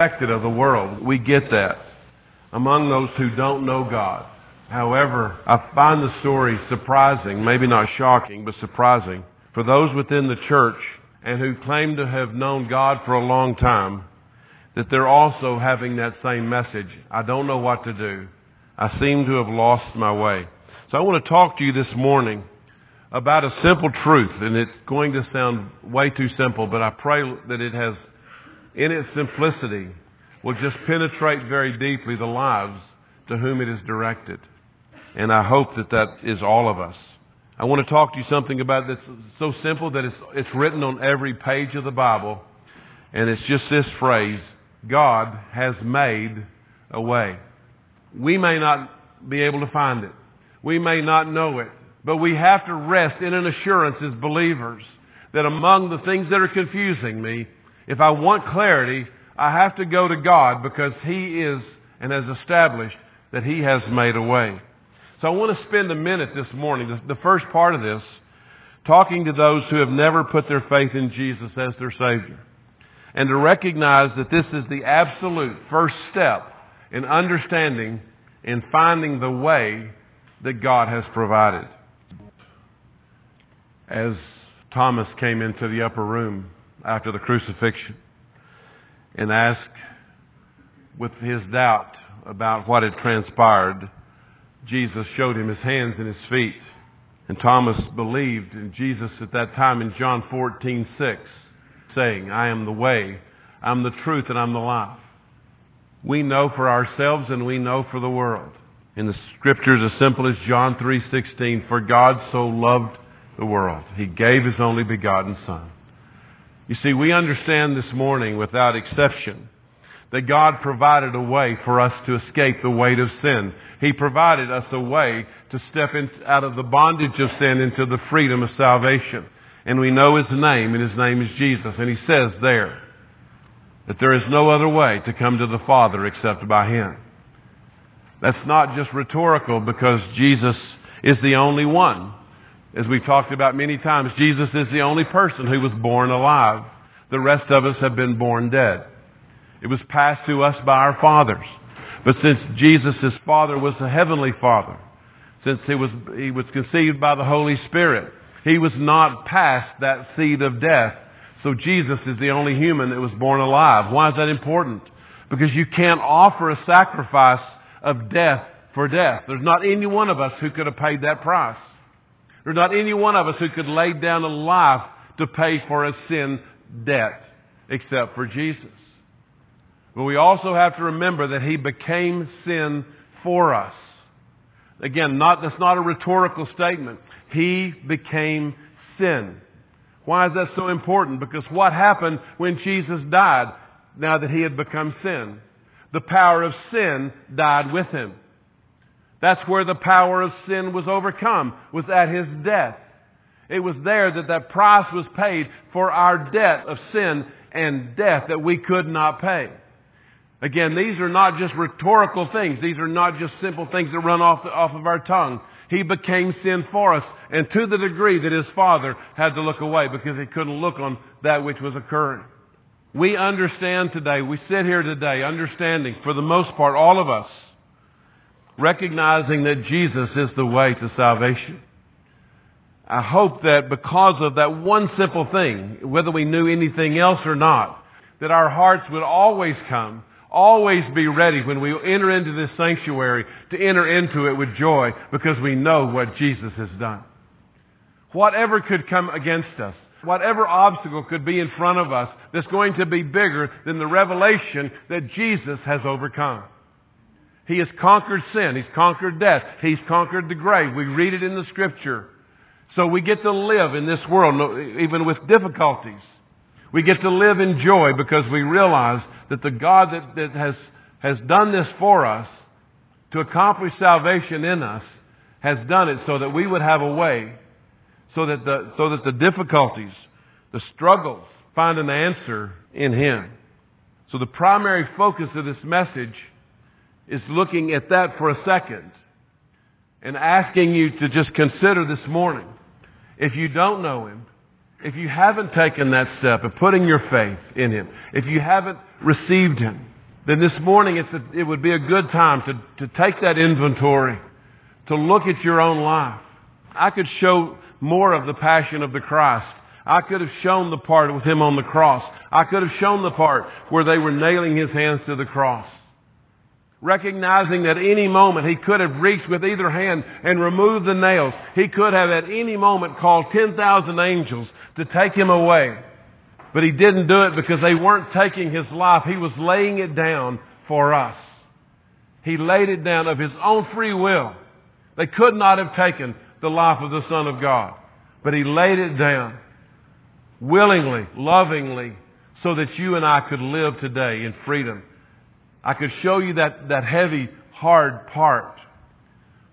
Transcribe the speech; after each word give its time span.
expected 0.00 0.30
of 0.30 0.40
the 0.40 0.48
world. 0.48 1.04
We 1.04 1.18
get 1.18 1.50
that 1.50 1.76
among 2.54 2.88
those 2.88 3.10
who 3.18 3.36
don't 3.36 3.66
know 3.66 3.84
God. 3.84 4.26
However, 4.70 5.38
I 5.46 5.70
find 5.74 6.02
the 6.02 6.20
story 6.20 6.58
surprising, 6.70 7.44
maybe 7.44 7.66
not 7.66 7.86
shocking, 7.98 8.46
but 8.46 8.54
surprising. 8.60 9.24
For 9.52 9.62
those 9.62 9.94
within 9.94 10.26
the 10.26 10.38
church 10.48 10.78
and 11.22 11.38
who 11.38 11.54
claim 11.66 11.96
to 11.96 12.06
have 12.06 12.32
known 12.32 12.66
God 12.66 13.02
for 13.04 13.12
a 13.12 13.22
long 13.22 13.56
time, 13.56 14.04
that 14.74 14.86
they're 14.90 15.06
also 15.06 15.58
having 15.58 15.96
that 15.96 16.14
same 16.22 16.48
message. 16.48 16.88
I 17.10 17.20
don't 17.20 17.46
know 17.46 17.58
what 17.58 17.84
to 17.84 17.92
do. 17.92 18.26
I 18.78 18.98
seem 19.00 19.26
to 19.26 19.32
have 19.32 19.48
lost 19.48 19.94
my 19.94 20.14
way. 20.14 20.46
So 20.90 20.96
I 20.96 21.02
want 21.02 21.22
to 21.22 21.28
talk 21.28 21.58
to 21.58 21.64
you 21.64 21.72
this 21.72 21.92
morning 21.94 22.42
about 23.12 23.44
a 23.44 23.52
simple 23.62 23.90
truth, 24.02 24.32
and 24.40 24.56
it's 24.56 24.70
going 24.86 25.12
to 25.12 25.28
sound 25.30 25.70
way 25.84 26.08
too 26.08 26.28
simple, 26.38 26.66
but 26.66 26.80
I 26.80 26.88
pray 26.88 27.22
that 27.48 27.60
it 27.60 27.74
has, 27.74 27.96
in 28.74 28.92
its 28.92 29.08
simplicity, 29.14 29.88
will 30.42 30.54
just 30.54 30.76
penetrate 30.86 31.48
very 31.48 31.76
deeply 31.76 32.16
the 32.16 32.26
lives 32.26 32.80
to 33.28 33.36
whom 33.36 33.60
it 33.60 33.68
is 33.68 33.78
directed. 33.86 34.40
And 35.14 35.32
I 35.32 35.42
hope 35.42 35.76
that 35.76 35.90
that 35.90 36.18
is 36.22 36.42
all 36.42 36.68
of 36.68 36.78
us. 36.78 36.96
I 37.58 37.64
want 37.64 37.86
to 37.86 37.92
talk 37.92 38.12
to 38.14 38.18
you 38.18 38.24
something 38.30 38.60
about 38.60 38.88
that's 38.88 39.00
so 39.38 39.52
simple 39.62 39.90
that 39.90 40.04
it's, 40.04 40.16
it's 40.34 40.48
written 40.54 40.82
on 40.82 41.02
every 41.02 41.34
page 41.34 41.74
of 41.74 41.84
the 41.84 41.90
Bible, 41.90 42.40
and 43.12 43.28
it's 43.28 43.42
just 43.42 43.64
this 43.70 43.86
phrase, 43.98 44.40
God 44.88 45.38
has 45.52 45.74
made 45.82 46.46
a 46.90 47.00
way. 47.00 47.36
We 48.18 48.38
may 48.38 48.58
not 48.58 49.28
be 49.28 49.42
able 49.42 49.60
to 49.60 49.70
find 49.72 50.04
it. 50.04 50.12
We 50.62 50.78
may 50.78 51.02
not 51.02 51.30
know 51.30 51.58
it. 51.58 51.68
But 52.04 52.16
we 52.16 52.34
have 52.34 52.64
to 52.66 52.74
rest 52.74 53.22
in 53.22 53.34
an 53.34 53.46
assurance 53.46 53.96
as 54.02 54.14
believers 54.14 54.82
that 55.32 55.44
among 55.44 55.90
the 55.90 55.98
things 55.98 56.30
that 56.30 56.40
are 56.40 56.48
confusing 56.48 57.20
me, 57.20 57.46
if 57.90 58.00
I 58.00 58.10
want 58.10 58.46
clarity, 58.46 59.04
I 59.36 59.50
have 59.50 59.74
to 59.76 59.84
go 59.84 60.06
to 60.06 60.16
God 60.16 60.62
because 60.62 60.92
He 61.02 61.40
is 61.40 61.60
and 62.00 62.12
has 62.12 62.24
established 62.38 62.96
that 63.32 63.42
He 63.42 63.62
has 63.62 63.82
made 63.90 64.14
a 64.14 64.22
way. 64.22 64.60
So 65.20 65.26
I 65.26 65.30
want 65.30 65.58
to 65.58 65.64
spend 65.66 65.90
a 65.90 65.96
minute 65.96 66.30
this 66.32 66.46
morning, 66.54 67.00
the 67.08 67.16
first 67.16 67.46
part 67.52 67.74
of 67.74 67.82
this, 67.82 68.00
talking 68.86 69.24
to 69.24 69.32
those 69.32 69.64
who 69.70 69.76
have 69.76 69.88
never 69.88 70.22
put 70.22 70.48
their 70.48 70.64
faith 70.68 70.94
in 70.94 71.10
Jesus 71.10 71.50
as 71.56 71.74
their 71.80 71.90
Savior. 71.90 72.38
And 73.12 73.28
to 73.28 73.34
recognize 73.34 74.16
that 74.16 74.30
this 74.30 74.46
is 74.52 74.64
the 74.70 74.84
absolute 74.84 75.56
first 75.68 75.96
step 76.12 76.46
in 76.92 77.04
understanding 77.04 78.00
and 78.44 78.62
finding 78.70 79.18
the 79.18 79.32
way 79.32 79.90
that 80.44 80.62
God 80.62 80.86
has 80.86 81.02
provided 81.12 81.66
as 83.88 84.14
Thomas 84.72 85.08
came 85.18 85.42
into 85.42 85.66
the 85.66 85.82
upper 85.82 86.04
room 86.04 86.50
after 86.84 87.12
the 87.12 87.18
crucifixion 87.18 87.96
and 89.14 89.32
asked 89.32 89.60
with 90.98 91.12
his 91.14 91.40
doubt 91.52 91.96
about 92.26 92.68
what 92.68 92.82
had 92.82 92.96
transpired, 92.98 93.90
Jesus 94.66 95.06
showed 95.16 95.36
him 95.36 95.48
his 95.48 95.58
hands 95.58 95.94
and 95.98 96.06
his 96.06 96.28
feet. 96.28 96.54
And 97.28 97.38
Thomas 97.38 97.80
believed 97.94 98.54
in 98.54 98.72
Jesus 98.76 99.10
at 99.20 99.32
that 99.32 99.54
time 99.54 99.80
in 99.80 99.94
John 99.98 100.24
14, 100.30 100.86
6, 100.98 101.20
saying, 101.94 102.30
I 102.30 102.48
am 102.48 102.64
the 102.64 102.72
way, 102.72 103.20
I'm 103.62 103.82
the 103.82 103.92
truth, 104.04 104.26
and 104.28 104.38
I'm 104.38 104.52
the 104.52 104.58
life. 104.58 104.98
We 106.02 106.22
know 106.22 106.50
for 106.56 106.68
ourselves 106.68 107.26
and 107.28 107.44
we 107.44 107.58
know 107.58 107.86
for 107.90 108.00
the 108.00 108.10
world. 108.10 108.52
In 108.96 109.06
the 109.06 109.14
scriptures 109.38 109.80
as 109.92 109.98
simple 109.98 110.26
as 110.26 110.36
John 110.48 110.74
3:16, 110.76 111.68
for 111.68 111.80
God 111.80 112.20
so 112.32 112.48
loved 112.48 112.98
the 113.38 113.46
world. 113.46 113.84
He 113.96 114.06
gave 114.06 114.44
His 114.44 114.58
only 114.58 114.82
begotten 114.82 115.36
Son. 115.46 115.70
You 116.70 116.76
see, 116.84 116.92
we 116.92 117.10
understand 117.10 117.76
this 117.76 117.92
morning 117.92 118.38
without 118.38 118.76
exception 118.76 119.48
that 120.12 120.28
God 120.28 120.60
provided 120.62 121.16
a 121.16 121.20
way 121.20 121.58
for 121.64 121.80
us 121.80 121.92
to 122.06 122.14
escape 122.14 122.62
the 122.62 122.70
weight 122.70 123.00
of 123.00 123.08
sin. 123.20 123.52
He 123.80 123.92
provided 123.92 124.52
us 124.52 124.66
a 124.70 124.78
way 124.78 125.26
to 125.50 125.60
step 125.72 125.96
in, 125.96 126.08
out 126.24 126.44
of 126.44 126.54
the 126.54 126.62
bondage 126.62 127.18
of 127.18 127.28
sin 127.40 127.60
into 127.60 127.86
the 127.86 127.98
freedom 128.08 128.44
of 128.44 128.50
salvation. 128.56 129.26
And 129.64 129.80
we 129.80 129.90
know 129.90 130.14
His 130.14 130.30
name, 130.30 130.76
and 130.76 130.88
His 130.88 130.96
name 130.96 131.20
is 131.20 131.36
Jesus. 131.36 131.74
And 131.76 131.90
He 131.90 131.96
says 132.06 132.30
there 132.40 132.80
that 133.88 133.98
there 133.98 134.12
is 134.12 134.22
no 134.30 134.48
other 134.50 134.68
way 134.68 135.00
to 135.06 135.12
come 135.12 135.38
to 135.38 135.48
the 135.48 135.58
Father 135.66 136.06
except 136.06 136.46
by 136.46 136.70
Him. 136.70 136.96
That's 138.22 138.46
not 138.46 138.76
just 138.76 138.92
rhetorical 138.94 139.58
because 139.58 140.02
Jesus 140.14 140.54
is 141.02 141.16
the 141.20 141.34
only 141.34 141.64
one 141.64 142.14
as 142.76 142.86
we've 142.86 143.04
talked 143.04 143.32
about 143.32 143.56
many 143.56 143.78
times, 143.78 144.12
Jesus 144.16 144.48
is 144.54 144.68
the 144.72 144.80
only 144.80 145.04
person 145.04 145.46
who 145.46 145.60
was 145.60 145.72
born 145.82 146.10
alive. 146.10 146.64
The 147.10 147.18
rest 147.18 147.50
of 147.50 147.64
us 147.64 147.76
have 147.80 147.96
been 147.96 148.18
born 148.18 148.50
dead. 148.50 148.84
It 149.62 149.66
was 149.66 149.80
passed 149.88 150.26
to 150.26 150.42
us 150.42 150.56
by 150.64 150.76
our 150.76 150.96
fathers. 151.00 151.44
But 152.04 152.16
since 152.22 152.38
Jesus' 152.56 153.12
father 153.26 153.58
was 153.58 153.74
the 153.80 153.88
heavenly 153.88 154.32
father, 154.40 154.78
since 155.44 155.58
he 155.66 155.74
was, 155.74 155.90
he 156.16 156.30
was 156.30 156.46
conceived 156.52 157.00
by 157.00 157.14
the 157.14 157.24
Holy 157.24 157.56
Spirit, 157.66 158.12
he 158.44 158.58
was 158.58 158.72
not 158.76 159.26
past 159.26 159.80
that 159.80 160.08
seed 160.16 160.40
of 160.40 160.60
death. 160.60 160.94
So 161.42 161.54
Jesus 161.54 161.98
is 162.06 162.18
the 162.20 162.30
only 162.30 162.54
human 162.54 162.90
that 162.90 163.00
was 163.00 163.12
born 163.18 163.40
alive. 163.40 163.92
Why 163.92 164.10
is 164.10 164.16
that 164.16 164.28
important? 164.28 164.82
Because 165.28 165.52
you 165.52 165.66
can't 165.66 166.00
offer 166.00 166.50
a 166.50 166.64
sacrifice 166.66 167.44
of 167.82 168.10
death 168.10 168.46
for 168.74 168.88
death. 168.88 169.24
There's 169.26 169.42
not 169.42 169.64
any 169.64 169.86
one 169.86 170.08
of 170.08 170.20
us 170.20 170.32
who 170.40 170.50
could 170.50 170.66
have 170.66 170.76
paid 170.76 171.02
that 171.02 171.22
price. 171.22 171.58
There's 172.44 172.56
not 172.56 172.74
any 172.74 172.94
one 172.94 173.16
of 173.16 173.26
us 173.26 173.36
who 173.38 173.48
could 173.50 173.66
lay 173.66 173.92
down 173.92 174.24
a 174.24 174.28
life 174.28 174.82
to 175.18 175.26
pay 175.26 175.62
for 175.68 175.84
a 175.84 175.92
sin 176.08 176.40
debt 176.84 177.22
except 177.68 178.14
for 178.14 178.26
Jesus. 178.26 178.70
But 179.94 180.04
we 180.04 180.16
also 180.16 180.54
have 180.54 180.76
to 180.76 180.84
remember 180.84 181.28
that 181.28 181.42
He 181.42 181.56
became 181.56 182.28
sin 182.44 182.84
for 183.22 183.54
us. 183.54 183.74
Again, 184.80 185.18
not, 185.18 185.42
that's 185.42 185.58
not 185.58 185.76
a 185.76 185.80
rhetorical 185.80 186.48
statement. 186.54 187.00
He 187.32 187.72
became 187.86 188.54
sin. 188.98 189.40
Why 190.04 190.26
is 190.26 190.34
that 190.34 190.48
so 190.56 190.68
important? 190.68 191.20
Because 191.20 191.44
what 191.50 191.72
happened 191.72 192.20
when 192.38 192.58
Jesus 192.64 193.00
died 193.10 193.52
now 193.96 194.18
that 194.18 194.30
He 194.30 194.40
had 194.40 194.56
become 194.56 194.94
sin? 195.02 195.40
The 195.92 196.00
power 196.00 196.42
of 196.42 196.54
sin 196.72 197.12
died 197.34 197.72
with 197.72 197.86
Him. 197.88 198.14
That's 199.20 199.46
where 199.48 199.64
the 199.64 199.74
power 199.74 200.22
of 200.22 200.32
sin 200.48 200.72
was 200.72 200.86
overcome, 200.86 201.54
was 201.72 201.84
at 201.92 202.08
his 202.08 202.26
death. 202.44 202.76
It 203.48 203.60
was 203.60 203.76
there 203.84 204.10
that 204.10 204.28
that 204.28 204.48
price 204.48 204.86
was 204.92 205.06
paid 205.16 205.48
for 205.72 205.90
our 205.90 206.30
debt 206.30 206.66
of 206.66 206.78
sin 206.92 207.26
and 207.52 207.96
death 207.96 208.24
that 208.28 208.40
we 208.40 208.56
could 208.58 208.86
not 208.86 209.20
pay. 209.20 209.50
Again, 210.42 210.74
these 210.74 210.98
are 211.00 211.08
not 211.08 211.38
just 211.38 211.54
rhetorical 211.54 212.28
things. 212.32 212.60
These 212.62 212.78
are 212.78 212.88
not 212.88 213.18
just 213.18 213.34
simple 213.42 213.68
things 213.70 213.90
that 213.92 213.98
run 213.98 214.22
off, 214.22 214.42
the, 214.42 214.50
off 214.50 214.72
of 214.72 214.86
our 214.86 215.00
tongue. 215.00 215.40
He 215.68 215.82
became 215.82 216.34
sin 216.42 216.64
for 216.72 216.94
us, 216.94 217.04
and 217.30 217.46
to 217.52 217.66
the 217.66 217.76
degree 217.76 218.18
that 218.20 218.32
his 218.32 218.46
father 218.54 218.96
had 219.16 219.34
to 219.34 219.42
look 219.42 219.60
away 219.60 219.88
because 219.88 220.18
he 220.18 220.26
couldn't 220.26 220.60
look 220.60 220.78
on 220.78 220.98
that 221.22 221.44
which 221.44 221.60
was 221.60 221.76
occurring. 221.76 222.24
We 222.94 223.16
understand 223.16 223.92
today, 223.92 224.22
we 224.22 224.38
sit 224.48 224.64
here 224.64 224.82
today 224.82 225.22
understanding, 225.22 225.96
for 226.02 226.12
the 226.12 226.22
most 226.22 226.50
part, 226.56 226.74
all 226.74 226.98
of 226.98 227.08
us, 227.08 227.28
recognizing 228.60 229.44
that 229.44 229.64
Jesus 229.64 230.10
is 230.16 230.30
the 230.36 230.46
way 230.46 230.74
to 230.74 230.92
salvation. 230.96 231.60
I 232.86 233.02
hope 233.02 233.42
that 233.42 233.68
because 233.68 234.16
of 234.20 234.34
that 234.34 234.62
one 234.62 234.90
simple 234.98 235.26
thing, 235.30 235.78
whether 235.82 236.10
we 236.10 236.24
knew 236.24 236.48
anything 236.48 236.98
else 236.98 237.20
or 237.24 237.36
not, 237.36 237.84
that 238.20 238.30
our 238.30 238.50
hearts 238.50 238.84
would 238.90 239.02
always 239.02 239.54
come, 239.68 240.02
always 240.30 240.84
be 240.94 241.06
ready 241.06 241.42
when 241.42 241.60
we 241.60 241.70
enter 241.72 242.10
into 242.10 242.32
this 242.32 242.50
sanctuary 242.56 243.24
to 243.50 243.56
enter 243.56 243.88
into 243.88 244.26
it 244.26 244.34
with 244.34 244.54
joy 244.56 244.90
because 245.12 245.38
we 245.40 245.54
know 245.54 245.86
what 245.86 246.16
Jesus 246.16 246.52
has 246.56 246.68
done. 246.78 247.04
Whatever 248.12 248.60
could 248.60 248.88
come 248.88 249.08
against 249.10 249.60
us, 249.60 249.74
whatever 250.02 250.46
obstacle 250.46 251.04
could 251.04 251.24
be 251.24 251.38
in 251.38 251.50
front 251.56 251.78
of 251.78 251.92
us 251.92 252.08
that's 252.32 252.46
going 252.48 252.74
to 252.74 252.86
be 252.86 253.02
bigger 253.02 253.50
than 253.64 253.78
the 253.78 253.86
revelation 253.86 254.70
that 254.88 255.12
Jesus 255.12 255.58
has 255.64 255.80
overcome. 255.84 256.42
He 257.50 257.58
has 257.58 257.66
conquered 257.80 258.22
sin. 258.32 258.54
He's 258.54 258.72
conquered 258.76 259.18
death. 259.18 259.42
He's 259.60 259.78
conquered 259.88 260.28
the 260.28 260.36
grave. 260.36 260.72
We 260.72 260.84
read 260.84 261.14
it 261.14 261.24
in 261.24 261.34
the 261.34 261.44
scripture. 261.48 262.06
So 262.76 262.86
we 262.86 263.00
get 263.00 263.22
to 263.22 263.32
live 263.32 263.74
in 263.74 263.86
this 263.86 263.98
world, 264.08 264.78
even 264.78 265.04
with 265.04 265.26
difficulties. 265.26 266.00
We 266.72 266.84
get 266.84 267.00
to 267.00 267.10
live 267.10 267.40
in 267.40 267.60
joy 267.60 267.94
because 267.94 268.30
we 268.30 268.42
realize 268.42 269.02
that 269.30 269.42
the 269.42 269.50
God 269.50 269.92
that, 269.92 270.14
that 270.14 270.30
has, 270.30 270.54
has 271.00 271.18
done 271.26 271.50
this 271.50 271.66
for 271.80 272.06
us 272.06 272.28
to 273.10 273.18
accomplish 273.18 273.72
salvation 273.80 274.44
in 274.44 274.62
us 274.62 274.84
has 275.40 275.58
done 275.68 275.88
it 275.88 275.98
so 276.06 276.20
that 276.20 276.30
we 276.30 276.46
would 276.46 276.62
have 276.62 276.82
a 276.82 276.94
way 276.94 277.32
so 278.14 278.26
that 278.26 278.44
the, 278.44 278.72
so 278.76 278.90
that 278.90 279.04
the 279.04 279.10
difficulties, 279.10 279.92
the 280.52 280.60
struggles, 280.72 281.24
find 281.56 281.78
an 281.78 281.90
answer 281.90 282.52
in 282.72 282.92
Him. 282.92 283.32
So 284.12 284.18
the 284.18 284.26
primary 284.26 284.88
focus 284.96 285.28
of 285.34 285.44
this 285.44 285.56
message 285.64 286.14
is 287.10 287.20
looking 287.28 287.74
at 287.74 287.90
that 287.90 288.16
for 288.16 288.30
a 288.30 288.44
second 288.44 288.90
and 290.00 290.16
asking 290.16 290.74
you 290.74 290.90
to 290.98 291.08
just 291.08 291.34
consider 291.34 291.84
this 291.84 292.06
morning 292.08 292.46
if 293.18 293.34
you 293.36 293.48
don't 293.48 293.82
know 293.82 294.06
Him, 294.06 294.24
if 294.82 294.94
you 294.94 295.08
haven't 295.08 295.52
taken 295.52 295.90
that 295.90 296.08
step 296.20 296.44
of 296.44 296.54
putting 296.56 296.86
your 296.86 297.00
faith 297.10 297.38
in 297.56 297.72
Him, 297.72 297.88
if 298.14 298.24
you 298.24 298.40
haven't 298.40 298.78
received 299.02 299.58
Him, 299.58 299.86
then 300.26 300.40
this 300.40 300.52
morning 300.62 300.98
a, 300.98 301.38
it 301.38 301.42
would 301.42 301.60
be 301.60 301.72
a 301.72 301.78
good 301.78 302.10
time 302.10 302.42
to, 302.46 302.86
to 302.86 302.92
take 302.96 303.20
that 303.20 303.36
inventory, 303.36 304.18
to 304.86 304.94
look 304.94 305.26
at 305.26 305.42
your 305.42 305.60
own 305.60 305.82
life. 305.82 306.20
I 306.72 306.90
could 306.90 307.06
show 307.18 307.58
more 307.80 308.12
of 308.12 308.26
the 308.26 308.34
passion 308.34 308.82
of 308.82 308.92
the 308.92 309.00
Christ. 309.00 309.46
I 309.84 310.02
could 310.02 310.20
have 310.20 310.30
shown 310.42 310.70
the 310.70 310.78
part 310.78 311.12
with 311.12 311.24
him 311.24 311.42
on 311.42 311.56
the 311.56 311.62
cross. 311.62 312.04
I 312.30 312.44
could 312.44 312.62
have 312.62 312.72
shown 312.78 313.02
the 313.02 313.10
part 313.10 313.46
where 313.70 313.82
they 313.82 313.98
were 313.98 314.12
nailing 314.12 314.56
his 314.56 314.70
hands 314.70 315.00
to 315.06 315.16
the 315.16 315.24
cross. 315.24 315.66
Recognizing 316.82 317.64
that 317.64 317.76
any 317.76 318.08
moment 318.08 318.48
he 318.48 318.56
could 318.56 318.80
have 318.80 318.96
reached 318.96 319.28
with 319.28 319.44
either 319.44 319.70
hand 319.70 320.04
and 320.24 320.40
removed 320.40 320.86
the 320.86 320.94
nails. 320.94 321.34
He 321.54 321.68
could 321.68 321.92
have 321.92 322.08
at 322.08 322.24
any 322.24 322.56
moment 322.56 322.98
called 322.98 323.26
10,000 323.32 323.98
angels 323.98 324.48
to 324.76 324.86
take 324.86 325.12
him 325.12 325.28
away. 325.28 325.76
But 326.54 326.62
he 326.62 326.72
didn't 326.72 327.06
do 327.06 327.22
it 327.24 327.36
because 327.36 327.60
they 327.60 327.74
weren't 327.74 328.12
taking 328.12 328.50
his 328.50 328.66
life. 328.72 329.04
He 329.06 329.16
was 329.16 329.32
laying 329.38 329.78
it 329.78 329.94
down 329.94 330.40
for 330.66 330.94
us. 330.94 331.16
He 332.24 332.36
laid 332.36 332.68
it 332.68 332.82
down 332.82 333.06
of 333.08 333.18
his 333.18 333.30
own 333.42 333.66
free 333.74 333.94
will. 333.94 334.34
They 334.96 335.06
could 335.06 335.34
not 335.34 335.58
have 335.58 335.76
taken 335.76 336.14
the 336.40 336.50
life 336.50 336.78
of 336.80 336.90
the 336.90 337.06
Son 337.08 337.26
of 337.26 337.40
God. 337.40 337.74
But 338.24 338.34
he 338.34 338.44
laid 338.44 338.78
it 338.78 338.96
down 338.96 339.38
willingly, 340.40 341.06
lovingly, 341.16 341.92
so 342.42 342.54
that 342.54 342.78
you 342.78 342.96
and 342.96 343.04
I 343.04 343.20
could 343.20 343.40
live 343.40 343.78
today 343.80 344.24
in 344.24 344.34
freedom. 344.46 344.82
I 345.62 345.74
could 345.74 345.90
show 346.02 346.18
you 346.18 346.34
that, 346.34 346.68
that 346.68 346.84
heavy, 346.84 347.28
hard 347.52 348.06
part. 348.08 348.56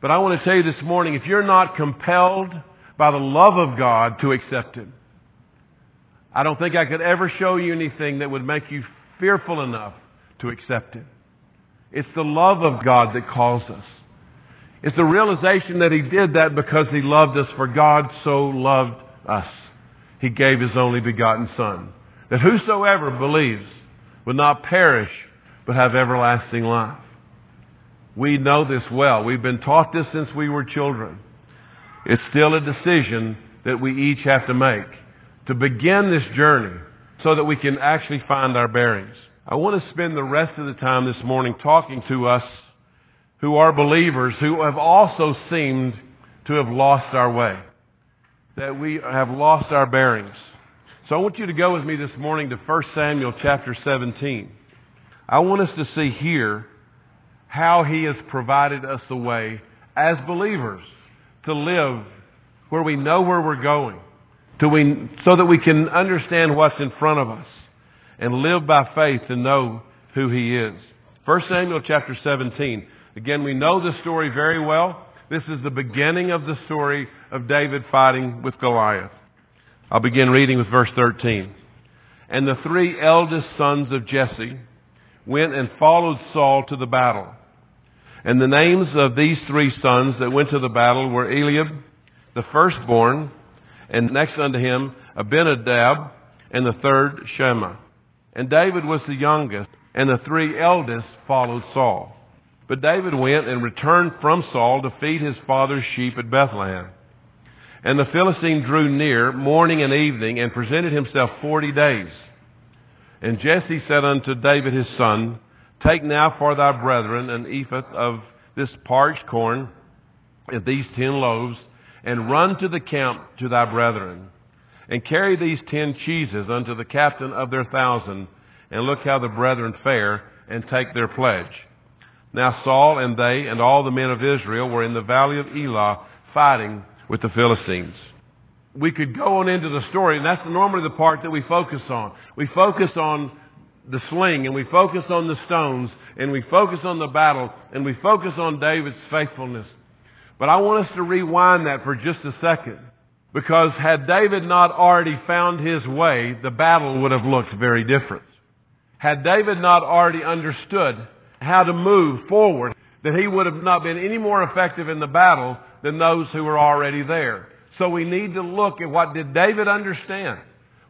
But 0.01 0.11
I 0.11 0.19
want 0.19 0.39
to 0.39 0.45
tell 0.45 0.55
you 0.55 0.63
this 0.63 0.81
morning, 0.83 1.15
if 1.15 1.25
you're 1.25 1.43
not 1.43 1.75
compelled 1.75 2.53
by 2.97 3.11
the 3.11 3.17
love 3.17 3.57
of 3.57 3.77
God 3.77 4.19
to 4.21 4.31
accept 4.31 4.75
Him, 4.75 4.93
I 6.33 6.43
don't 6.43 6.59
think 6.59 6.75
I 6.75 6.85
could 6.85 7.01
ever 7.01 7.31
show 7.39 7.55
you 7.55 7.73
anything 7.73 8.19
that 8.19 8.29
would 8.29 8.45
make 8.45 8.69
you 8.69 8.83
fearful 9.19 9.61
enough 9.61 9.93
to 10.39 10.49
accept 10.49 10.93
Him. 10.93 11.07
It's 11.91 12.07
the 12.15 12.23
love 12.23 12.61
of 12.61 12.83
God 12.83 13.15
that 13.15 13.27
calls 13.27 13.63
us. 13.63 13.83
It's 14.83 14.95
the 14.95 15.03
realization 15.03 15.79
that 15.79 15.91
He 15.91 16.01
did 16.03 16.33
that 16.35 16.53
because 16.53 16.87
He 16.91 17.01
loved 17.01 17.37
us, 17.37 17.47
for 17.55 17.67
God 17.67 18.05
so 18.23 18.45
loved 18.45 19.01
us. 19.27 19.47
He 20.21 20.29
gave 20.29 20.59
His 20.59 20.71
only 20.75 21.01
begotten 21.01 21.49
Son. 21.57 21.91
That 22.29 22.41
whosoever 22.41 23.09
believes 23.11 23.65
would 24.25 24.35
not 24.35 24.63
perish, 24.63 25.09
but 25.67 25.75
have 25.75 25.93
everlasting 25.93 26.63
life. 26.63 26.97
We 28.15 28.37
know 28.37 28.63
this 28.63 28.83
well. 28.91 29.23
We've 29.23 29.41
been 29.41 29.59
taught 29.59 29.93
this 29.93 30.07
since 30.11 30.29
we 30.35 30.49
were 30.49 30.63
children. 30.63 31.19
It's 32.05 32.23
still 32.31 32.55
a 32.55 32.61
decision 32.61 33.37
that 33.65 33.79
we 33.79 34.11
each 34.11 34.23
have 34.23 34.47
to 34.47 34.53
make 34.53 34.85
to 35.45 35.53
begin 35.53 36.09
this 36.09 36.23
journey 36.35 36.79
so 37.21 37.35
that 37.35 37.43
we 37.43 37.57
can 37.57 37.77
actually 37.77 38.23
find 38.27 38.57
our 38.57 38.67
bearings. 38.67 39.15
I 39.45 39.55
want 39.55 39.81
to 39.81 39.89
spend 39.89 40.15
the 40.15 40.23
rest 40.23 40.57
of 40.57 40.65
the 40.65 40.73
time 40.73 41.05
this 41.05 41.21
morning 41.23 41.55
talking 41.61 42.01
to 42.07 42.27
us 42.27 42.43
who 43.39 43.55
are 43.57 43.71
believers 43.71 44.33
who 44.39 44.61
have 44.63 44.77
also 44.77 45.35
seemed 45.49 45.93
to 46.45 46.53
have 46.53 46.69
lost 46.69 47.13
our 47.13 47.31
way, 47.31 47.59
that 48.55 48.79
we 48.79 48.95
have 48.95 49.29
lost 49.29 49.71
our 49.71 49.85
bearings. 49.85 50.35
So 51.07 51.15
I 51.15 51.19
want 51.19 51.37
you 51.37 51.45
to 51.45 51.53
go 51.53 51.73
with 51.73 51.83
me 51.83 51.95
this 51.95 52.11
morning 52.17 52.49
to 52.49 52.55
1 52.55 52.83
Samuel 52.95 53.33
chapter 53.41 53.75
17. 53.83 54.51
I 55.27 55.39
want 55.39 55.61
us 55.61 55.69
to 55.77 55.87
see 55.95 56.11
here 56.11 56.65
how 57.47 57.83
he 57.83 58.03
has 58.03 58.15
provided 58.29 58.85
us 58.85 59.01
the 59.09 59.15
way 59.15 59.61
as 59.95 60.17
believers 60.25 60.83
to 61.45 61.53
live 61.53 62.05
where 62.69 62.83
we 62.83 62.95
know 62.95 63.21
where 63.21 63.41
we're 63.41 63.61
going 63.61 63.99
we, 64.65 65.09
so 65.23 65.35
that 65.35 65.45
we 65.45 65.59
can 65.59 65.87
understand 65.89 66.55
what's 66.55 66.79
in 66.79 66.91
front 66.97 67.19
of 67.19 67.29
us 67.29 67.45
and 68.17 68.33
live 68.33 68.65
by 68.65 68.89
faith 68.95 69.21
and 69.29 69.43
know 69.43 69.83
who 70.15 70.29
He 70.29 70.55
is. 70.55 70.73
1 71.25 71.41
Samuel 71.47 71.81
chapter 71.81 72.17
17. 72.23 72.87
Again, 73.15 73.43
we 73.43 73.53
know 73.53 73.79
the 73.79 73.99
story 74.01 74.29
very 74.29 74.59
well. 74.59 75.05
This 75.29 75.43
is 75.47 75.61
the 75.61 75.69
beginning 75.69 76.31
of 76.31 76.45
the 76.45 76.57
story 76.65 77.07
of 77.31 77.47
David 77.47 77.83
fighting 77.91 78.41
with 78.41 78.57
Goliath. 78.59 79.11
I'll 79.91 79.99
begin 79.99 80.29
reading 80.29 80.57
with 80.57 80.67
verse 80.67 80.89
13. 80.95 81.53
And 82.29 82.47
the 82.47 82.57
three 82.63 82.99
eldest 82.99 83.47
sons 83.57 83.91
of 83.91 84.07
Jesse 84.07 84.57
went 85.27 85.53
and 85.53 85.69
followed 85.77 86.19
Saul 86.33 86.63
to 86.69 86.75
the 86.75 86.87
battle. 86.87 87.27
And 88.23 88.41
the 88.41 88.47
names 88.47 88.87
of 88.95 89.15
these 89.15 89.37
three 89.47 89.71
sons 89.81 90.15
that 90.19 90.31
went 90.31 90.49
to 90.49 90.59
the 90.59 90.69
battle 90.69 91.09
were 91.09 91.31
Eliab, 91.31 91.67
the 92.33 92.45
firstborn, 92.51 93.31
and 93.89 94.11
next 94.11 94.37
unto 94.39 94.57
him 94.57 94.95
Abinadab, 95.15 96.11
and 96.51 96.65
the 96.65 96.73
third 96.81 97.21
Shammah. 97.35 97.77
And 98.33 98.49
David 98.49 98.85
was 98.85 99.01
the 99.07 99.15
youngest, 99.15 99.69
and 99.93 100.09
the 100.09 100.19
three 100.25 100.59
eldest 100.59 101.07
followed 101.27 101.63
Saul. 101.73 102.15
But 102.67 102.81
David 102.81 103.13
went 103.13 103.47
and 103.47 103.63
returned 103.63 104.13
from 104.21 104.43
Saul 104.51 104.81
to 104.81 104.93
feed 104.99 105.21
his 105.21 105.35
father's 105.45 105.85
sheep 105.95 106.17
at 106.17 106.29
Bethlehem. 106.29 106.87
And 107.83 107.97
the 107.97 108.05
Philistine 108.05 108.63
drew 108.63 108.89
near 108.89 109.31
morning 109.31 109.81
and 109.81 109.93
evening 109.93 110.39
and 110.39 110.51
presented 110.53 110.91
himself 110.91 111.29
forty 111.41 111.71
days. 111.71 112.09
And 113.21 113.39
Jesse 113.39 113.81
said 113.87 114.05
unto 114.05 114.35
David 114.35 114.73
his 114.73 114.87
son, 114.97 115.39
Take 115.85 116.03
now 116.03 116.35
for 116.37 116.55
thy 116.55 116.71
brethren 116.71 117.29
an 117.29 117.45
ephah 117.45 117.83
of 117.93 118.21
this 118.55 118.69
parched 118.85 119.25
corn 119.27 119.69
and 120.49 120.65
these 120.65 120.85
ten 120.95 121.19
loaves, 121.19 121.57
and 122.03 122.31
run 122.31 122.57
to 122.59 122.67
the 122.67 122.79
camp 122.79 123.21
to 123.39 123.49
thy 123.49 123.65
brethren, 123.65 124.29
and 124.87 125.03
carry 125.03 125.35
these 125.35 125.59
ten 125.69 125.95
cheeses 126.05 126.47
unto 126.49 126.73
the 126.73 126.85
captain 126.85 127.33
of 127.33 127.51
their 127.51 127.65
thousand, 127.65 128.27
and 128.71 128.83
look 128.83 128.99
how 128.99 129.19
the 129.19 129.27
brethren 129.27 129.73
fare, 129.83 130.23
and 130.49 130.63
take 130.69 130.93
their 130.93 131.07
pledge. 131.07 131.51
Now 132.33 132.61
Saul 132.63 132.99
and 132.99 133.17
they 133.17 133.47
and 133.47 133.59
all 133.59 133.83
the 133.83 133.91
men 133.91 134.09
of 134.09 134.23
Israel 134.23 134.69
were 134.69 134.83
in 134.83 134.93
the 134.93 135.01
valley 135.01 135.39
of 135.39 135.47
Elah 135.47 136.05
fighting 136.33 136.83
with 137.09 137.21
the 137.21 137.29
Philistines. 137.29 137.95
We 138.77 138.91
could 138.91 139.17
go 139.17 139.37
on 139.37 139.49
into 139.49 139.69
the 139.69 139.87
story, 139.89 140.17
and 140.17 140.25
that's 140.25 140.47
normally 140.47 140.83
the 140.83 140.95
part 140.95 141.23
that 141.23 141.31
we 141.31 141.41
focus 141.41 141.81
on. 141.89 142.13
We 142.35 142.47
focus 142.47 142.91
on 142.95 143.31
the 143.89 144.01
sling, 144.09 144.45
and 144.45 144.53
we 144.53 144.65
focus 144.65 145.03
on 145.09 145.27
the 145.27 145.37
stones, 145.45 145.89
and 146.17 146.31
we 146.31 146.41
focus 146.43 146.79
on 146.83 146.99
the 146.99 147.07
battle, 147.07 147.51
and 147.73 147.83
we 147.83 147.95
focus 148.01 148.33
on 148.37 148.59
David's 148.59 148.97
faithfulness. 149.09 149.65
But 150.37 150.49
I 150.49 150.57
want 150.57 150.85
us 150.85 150.91
to 150.95 151.01
rewind 151.01 151.65
that 151.65 151.83
for 151.83 151.95
just 151.95 152.19
a 152.23 152.35
second. 152.41 152.79
Because 153.33 153.71
had 153.73 154.07
David 154.07 154.43
not 154.43 154.71
already 154.71 155.19
found 155.27 155.59
his 155.59 155.85
way, 155.85 156.37
the 156.41 156.51
battle 156.51 157.01
would 157.01 157.11
have 157.11 157.25
looked 157.25 157.53
very 157.53 157.83
different. 157.83 158.23
Had 158.97 159.23
David 159.23 159.59
not 159.59 159.83
already 159.83 160.23
understood 160.23 161.07
how 161.39 161.63
to 161.63 161.73
move 161.73 162.27
forward, 162.27 162.75
that 163.03 163.15
he 163.15 163.27
would 163.27 163.45
have 163.45 163.63
not 163.63 163.83
been 163.83 163.97
any 163.97 164.17
more 164.17 164.43
effective 164.43 164.89
in 164.89 164.99
the 164.99 165.07
battle 165.07 165.57
than 165.83 165.99
those 165.99 166.27
who 166.33 166.43
were 166.43 166.57
already 166.57 167.03
there. 167.03 167.47
So 167.77 167.89
we 167.89 168.05
need 168.05 168.33
to 168.33 168.41
look 168.41 168.81
at 168.81 168.89
what 168.89 169.13
did 169.13 169.33
David 169.33 169.67
understand? 169.67 170.39